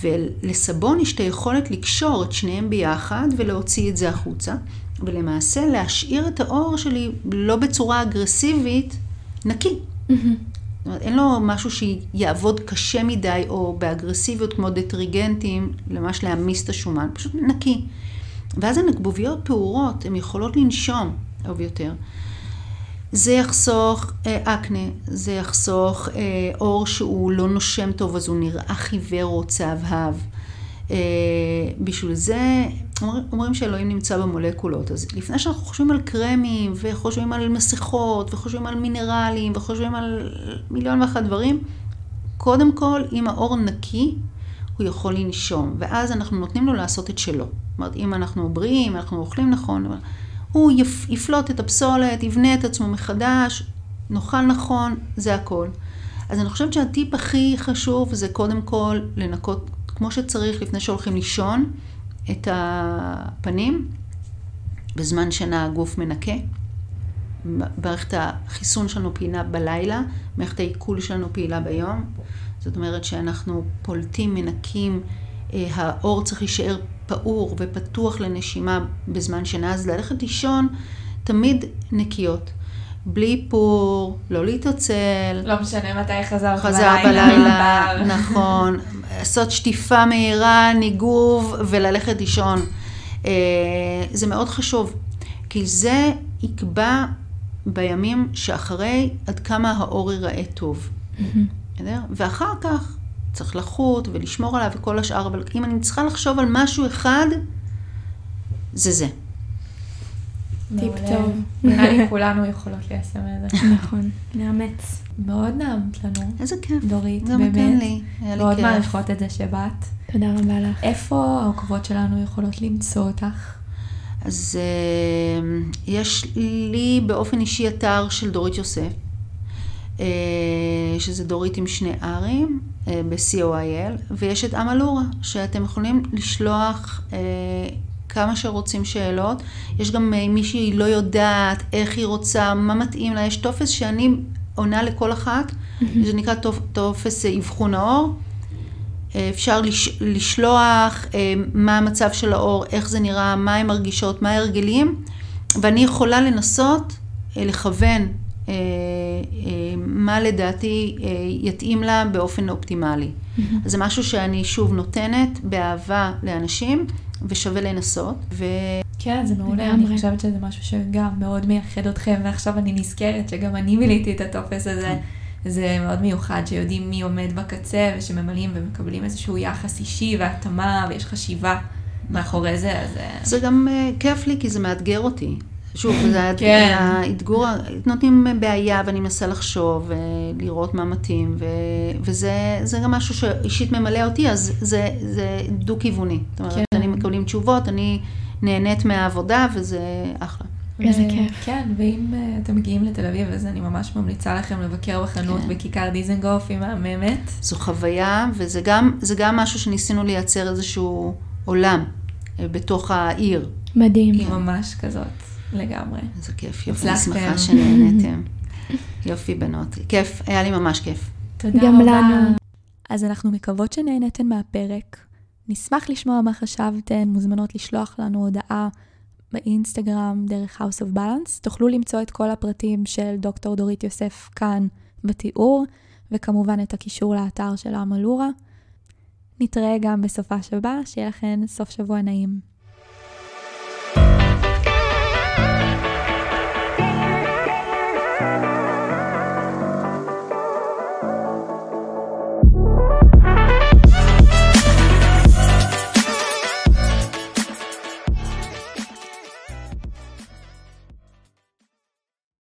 ולסבון 0.00 1.00
יש 1.00 1.12
את 1.12 1.20
היכולת 1.20 1.70
לקשור 1.70 2.24
את 2.24 2.32
שניהם 2.32 2.70
ביחד 2.70 3.28
ולהוציא 3.36 3.90
את 3.90 3.96
זה 3.96 4.08
החוצה, 4.08 4.54
ולמעשה 5.02 5.66
להשאיר 5.66 6.28
את 6.28 6.40
האור 6.40 6.76
שלי 6.76 7.10
לא 7.32 7.56
בצורה 7.56 8.02
אגרסיבית, 8.02 8.96
נקי. 9.44 9.78
זאת 10.08 10.86
אומרת, 10.86 11.02
אין 11.02 11.16
לו 11.16 11.40
משהו 11.40 11.70
שיעבוד 11.70 12.60
קשה 12.60 13.02
מדי 13.02 13.42
או 13.48 13.76
באגרסיביות 13.78 14.52
כמו 14.52 14.70
דטריגנטים, 14.70 15.72
ממש 15.90 16.24
להעמיס 16.24 16.64
את 16.64 16.68
השומן, 16.68 17.08
פשוט 17.12 17.34
נקי. 17.34 17.84
ואז 18.56 18.78
הנקבוביות 18.78 19.38
פעורות, 19.44 20.04
הן 20.04 20.16
יכולות 20.16 20.56
לנשום 20.56 21.16
טוב 21.42 21.60
יותר. 21.60 21.92
זה 23.12 23.32
יחסוך 23.32 24.12
אה, 24.26 24.54
אקנה, 24.54 24.88
זה 25.06 25.32
יחסוך 25.32 26.08
אה, 26.08 26.50
אור 26.60 26.86
שהוא 26.86 27.32
לא 27.32 27.48
נושם 27.48 27.92
טוב, 27.92 28.16
אז 28.16 28.28
הוא 28.28 28.36
נראה 28.36 28.74
חיוור 28.74 29.24
או 29.24 29.44
צהבהב. 29.44 30.14
אה, 30.90 30.96
בשביל 31.80 32.14
זה 32.14 32.66
אומר, 33.02 33.20
אומרים 33.32 33.54
שאלוהים 33.54 33.88
נמצא 33.88 34.18
במולקולות. 34.18 34.90
אז 34.90 35.06
לפני 35.14 35.38
שאנחנו 35.38 35.62
חושבים 35.62 35.90
על 35.90 36.00
קרמים, 36.00 36.72
וחושבים 36.76 37.32
על 37.32 37.48
מסכות, 37.48 38.34
וחושבים 38.34 38.66
על 38.66 38.74
מינרלים, 38.74 39.52
וחושבים 39.56 39.94
על 39.94 40.32
מיליון 40.70 41.02
ואחת 41.02 41.22
דברים, 41.22 41.62
קודם 42.36 42.72
כל, 42.72 43.02
אם 43.12 43.28
האור 43.28 43.56
נקי, 43.56 44.14
הוא 44.78 44.86
יכול 44.86 45.14
לנשום, 45.14 45.74
ואז 45.78 46.12
אנחנו 46.12 46.38
נותנים 46.38 46.66
לו 46.66 46.74
לעשות 46.74 47.10
את 47.10 47.18
שלו. 47.18 47.44
זאת 47.44 47.78
אומרת, 47.78 47.96
אם 47.96 48.14
אנחנו 48.14 48.48
בריאים, 48.48 48.96
אנחנו 48.96 49.18
אוכלים 49.18 49.50
נכון, 49.50 49.86
הוא 50.52 50.72
יפלוט 51.08 51.50
את 51.50 51.60
הפסולת, 51.60 52.22
יבנה 52.22 52.54
את 52.54 52.64
עצמו 52.64 52.88
מחדש, 52.88 53.62
נאכל 54.10 54.40
נכון, 54.40 54.96
זה 55.16 55.34
הכל. 55.34 55.68
אז 56.28 56.40
אני 56.40 56.48
חושבת 56.50 56.72
שהטיפ 56.72 57.14
הכי 57.14 57.54
חשוב 57.58 58.14
זה 58.14 58.28
קודם 58.28 58.62
כל 58.62 59.00
לנקות 59.16 59.70
כמו 59.86 60.10
שצריך 60.10 60.62
לפני 60.62 60.80
שהולכים 60.80 61.14
לישון 61.14 61.72
את 62.30 62.48
הפנים. 62.50 63.88
בזמן 64.96 65.30
שינה 65.30 65.64
הגוף 65.64 65.98
מנקה. 65.98 66.32
מערכת 67.44 68.14
החיסון 68.16 68.88
שלנו 68.88 69.14
פעילה 69.14 69.42
בלילה, 69.42 70.02
מערכת 70.36 70.60
העיכול 70.60 71.00
שלנו 71.00 71.32
פעילה 71.32 71.60
ביום. 71.60 72.04
זאת 72.60 72.76
אומרת 72.76 73.04
שאנחנו 73.04 73.64
פולטים, 73.82 74.34
מנקים, 74.34 75.02
אה, 75.52 75.68
האור 75.74 76.24
צריך 76.24 76.40
להישאר 76.40 76.80
פעור 77.10 77.56
ופתוח 77.58 78.20
לנשימה 78.20 78.84
בזמן 79.08 79.44
שינה, 79.44 79.74
אז 79.74 79.88
ללכת 79.88 80.22
לישון 80.22 80.68
תמיד 81.24 81.64
נקיות. 81.92 82.50
בלי 83.06 83.46
פור, 83.48 84.18
לא 84.30 84.44
להתעצל. 84.44 85.42
לא 85.44 85.60
משנה 85.60 86.02
מתי 86.02 86.24
חזרת 86.24 86.40
בלילה. 86.40 86.58
חזרת 86.58 87.00
בלילה, 87.04 88.04
נכון. 88.06 88.76
לעשות 89.18 89.50
שטיפה 89.50 90.06
מהירה, 90.06 90.72
ניגוב 90.72 91.54
וללכת 91.66 92.20
לישון. 92.20 92.60
אה, 93.26 93.32
זה 94.12 94.26
מאוד 94.26 94.48
חשוב, 94.48 94.94
כי 95.48 95.66
זה 95.66 96.12
יקבע 96.42 97.04
בימים 97.66 98.28
שאחרי 98.32 99.10
עד 99.26 99.40
כמה 99.40 99.70
האור 99.70 100.12
ייראה 100.12 100.42
טוב. 100.54 100.88
ואחר 102.10 102.52
כך 102.60 102.96
צריך 103.32 103.56
לחוט 103.56 104.08
ולשמור 104.12 104.56
עליו 104.56 104.70
וכל 104.74 104.98
השאר, 104.98 105.26
אבל 105.26 105.42
אם 105.54 105.64
אני 105.64 105.80
צריכה 105.80 106.04
לחשוב 106.04 106.38
על 106.38 106.46
משהו 106.48 106.86
אחד, 106.86 107.26
זה 108.72 108.90
זה. 108.90 109.06
טיפ 110.78 110.92
טוב. 111.08 111.32
נראה 111.64 111.92
לי 111.92 112.08
כולנו 112.08 112.46
יכולות 112.46 112.78
ליישם 112.90 113.20
את 113.20 113.50
זה. 113.50 113.66
נכון, 113.66 114.10
נאמץ. 114.34 115.02
מאוד 115.26 115.54
נעמת 115.54 116.04
לנו. 116.04 116.32
איזה 116.40 116.56
כיף. 116.62 116.84
דורית, 116.84 117.24
באמת. 117.24 117.52
גם 117.52 117.78
לי, 117.78 118.00
היה 118.20 118.36
לי 118.36 118.42
מאוד 118.42 118.56
כיף. 118.56 118.64
מעריכות 118.64 119.10
את 119.10 119.18
זה 119.18 119.30
שבאת. 119.30 119.84
תודה 120.12 120.26
רבה 120.38 120.60
לך. 120.60 120.82
איפה 120.82 121.40
העוקבות 121.42 121.84
שלנו 121.84 122.22
יכולות 122.22 122.62
למצוא 122.62 123.02
אותך? 123.02 123.54
אז 124.24 124.58
אה, 124.60 125.48
יש 125.86 126.26
לי 126.36 127.02
באופן 127.06 127.40
אישי 127.40 127.68
אתר 127.68 128.08
של 128.08 128.30
דורית 128.30 128.58
יוסף, 128.58 128.92
שזה 130.98 131.24
דורית 131.24 131.56
עם 131.56 131.66
שני 131.66 131.92
ארים, 132.02 132.60
אה, 132.88 133.00
ב-COIL, 133.08 134.02
ויש 134.10 134.44
את 134.44 134.54
אמלורה, 134.54 135.02
שאתם 135.22 135.64
יכולים 135.64 136.02
לשלוח 136.12 137.02
כמה 138.08 138.36
שרוצים 138.36 138.84
שאלות. 138.84 139.42
יש 139.78 139.90
גם 139.90 140.14
מישהי 140.28 140.72
לא 140.72 140.84
יודעת 140.84 141.62
איך 141.72 141.96
היא 141.96 142.06
רוצה, 142.06 142.54
מה 142.54 142.74
מתאים 142.74 143.14
לה, 143.14 143.26
יש 143.26 143.36
טופס 143.36 143.68
שאני 143.68 144.10
עונה 144.54 144.82
לכל 144.82 145.12
אחת, 145.12 145.52
זה 146.04 146.12
נקרא 146.14 146.34
טופס 146.72 147.26
אבחון 147.26 147.74
האור. 147.74 148.14
אפשר 149.30 149.60
לש, 149.60 149.98
לשלוח 150.00 151.06
מה 151.54 151.78
המצב 151.78 152.12
של 152.12 152.32
האור, 152.32 152.64
איך 152.72 152.88
זה 152.88 153.00
נראה, 153.00 153.36
מה 153.36 153.56
הן 153.56 153.66
מרגישות, 153.66 154.22
מה 154.22 154.30
ההרגלים, 154.30 155.02
ואני 155.60 155.84
יכולה 155.84 156.20
לנסות 156.20 156.92
לכוון 157.36 158.08
מה 159.76 160.20
לדעתי 160.20 160.96
יתאים 161.42 161.82
לה 161.82 162.04
באופן 162.12 162.48
אופטימלי. 162.48 163.10
אז 163.64 163.70
זה 163.70 163.78
משהו 163.78 164.04
שאני 164.04 164.44
שוב 164.44 164.74
נותנת 164.74 165.40
באהבה 165.42 166.12
לאנשים, 166.22 166.86
ושווה 167.22 167.60
לנסות. 167.60 168.16
ו... 168.32 168.44
כן, 168.98 169.26
זה 169.26 169.34
מעולה, 169.34 169.70
אני 169.70 169.86
חושבת 169.96 170.20
שזה 170.20 170.36
משהו 170.40 170.64
שגם 170.64 171.08
מאוד 171.18 171.46
מייחד 171.46 171.86
אתכם, 171.86 172.20
ועכשיו 172.24 172.58
אני 172.58 172.72
נזכרת 172.72 173.28
שגם 173.28 173.56
אני 173.56 173.76
מילאתי 173.76 174.12
את 174.12 174.20
הטופס 174.20 174.66
הזה. 174.66 174.96
זה 175.44 175.78
מאוד 175.80 176.00
מיוחד, 176.00 176.42
שיודעים 176.46 176.90
מי 176.90 177.02
עומד 177.02 177.28
בקצה, 177.34 177.94
ושממלאים 177.98 178.50
ומקבלים 178.54 179.04
איזשהו 179.04 179.38
יחס 179.38 179.80
אישי 179.80 180.16
והתאמה, 180.18 180.86
ויש 180.88 181.04
חשיבה 181.04 181.58
מאחורי 182.10 182.58
זה, 182.58 182.80
אז... 182.80 182.90
זה 183.22 183.38
גם 183.38 183.68
uh, 183.68 184.00
כיף 184.00 184.26
לי, 184.26 184.36
כי 184.40 184.48
זה 184.50 184.60
מאתגר 184.60 185.00
אותי. 185.00 185.36
שוב, 185.74 185.96
זה 186.10 186.32
כן. 186.36 186.76
האתגור, 186.78 187.46
נותנים 187.86 188.26
בעיה 188.40 188.82
ואני 188.86 189.00
מנסה 189.00 189.26
לחשוב 189.26 189.90
ולראות 190.38 190.74
מה 190.74 190.84
מתאים, 190.84 191.36
ו, 191.38 191.44
וזה 192.00 192.78
גם 192.82 192.90
משהו 192.90 193.14
שאישית 193.14 193.72
ממלא 193.72 194.04
אותי, 194.04 194.30
אז 194.30 194.52
זה, 194.60 194.88
זה 195.00 195.40
דו-כיווני. 195.50 196.18
זאת 196.30 196.40
אומרת, 196.40 196.54
כן. 196.54 196.64
אני 196.72 196.86
מקבלים 196.86 197.24
תשובות, 197.24 197.68
אני 197.68 198.00
נהנית 198.42 198.84
מהעבודה 198.84 199.46
וזה 199.54 199.80
אחלה. 200.18 200.46
איזה 200.80 201.02
ו- 201.02 201.10
כיף. 201.10 201.44
כן, 201.44 201.68
ואם 201.76 202.14
אה, 202.14 202.38
אתם 202.42 202.56
מגיעים 202.56 202.84
לתל 202.84 203.06
אביב, 203.06 203.28
אז 203.28 203.46
אני 203.46 203.60
ממש 203.60 203.96
ממליצה 203.96 204.34
לכם 204.34 204.60
לבקר 204.62 205.02
בחנות 205.02 205.40
כן. 205.40 205.48
בכיכר 205.48 205.88
דיזנגוף, 205.92 206.44
היא 206.48 206.58
מהממת. 206.58 207.30
זו 207.40 207.56
חוויה, 207.56 208.26
וזה 208.34 208.60
גם, 208.64 208.98
זה 209.00 209.14
גם 209.14 209.36
משהו 209.36 209.58
שניסינו 209.58 210.04
לייצר 210.04 210.48
איזשהו 210.48 211.14
עולם 211.44 211.84
אה, 212.40 212.48
בתוך 212.48 212.90
העיר. 212.90 213.48
מדהים. 213.76 214.14
היא 214.14 214.28
ממש 214.28 214.74
כזאת, 214.80 215.06
לגמרי. 215.52 216.00
איזה 216.16 216.32
כיף, 216.32 216.66
יופי, 216.66 216.88
אני. 216.88 216.96
שמחה 216.96 217.38
שנהנתם. 217.38 218.22
יופי, 219.06 219.34
בנות. 219.34 219.68
כיף, 219.88 220.22
היה 220.26 220.42
לי 220.42 220.50
ממש 220.50 220.80
כיף. 220.80 221.10
תודה 221.36 221.58
גם 221.62 221.80
רבה. 221.80 222.00
לנו. 222.00 222.36
אז 222.90 223.04
אנחנו 223.04 223.30
מקוות 223.30 223.72
שנהנתן 223.72 224.26
מהפרק. 224.26 225.06
נשמח 225.48 225.90
לשמוע 225.90 226.20
מה 226.20 226.32
חשבתן, 226.32 227.08
מוזמנות 227.08 227.54
לשלוח 227.54 227.96
לנו 227.98 228.24
הודעה 228.24 228.68
באינסטגרם 229.32 230.26
דרך 230.28 230.60
House 230.60 230.84
of 230.84 230.96
Balance. 230.96 231.40
תוכלו 231.42 231.68
למצוא 231.68 232.02
את 232.02 232.10
כל 232.10 232.30
הפרטים 232.30 232.86
של 232.86 233.16
דוקטור 233.18 233.56
דורית 233.56 233.84
יוסף 233.84 234.28
כאן 234.36 234.66
בתיאור, 235.04 235.64
וכמובן 236.12 236.62
את 236.62 236.74
הקישור 236.74 237.14
לאתר 237.14 237.56
של 237.56 237.74
המלורה. 237.74 238.28
נתראה 239.40 239.76
גם 239.80 240.00
בסופה 240.00 240.42
שבא, 240.42 240.80
שיהיה 240.84 241.08
לכן 241.08 241.40
סוף 241.46 241.70
שבוע 241.70 242.02
נעים. 242.02 242.49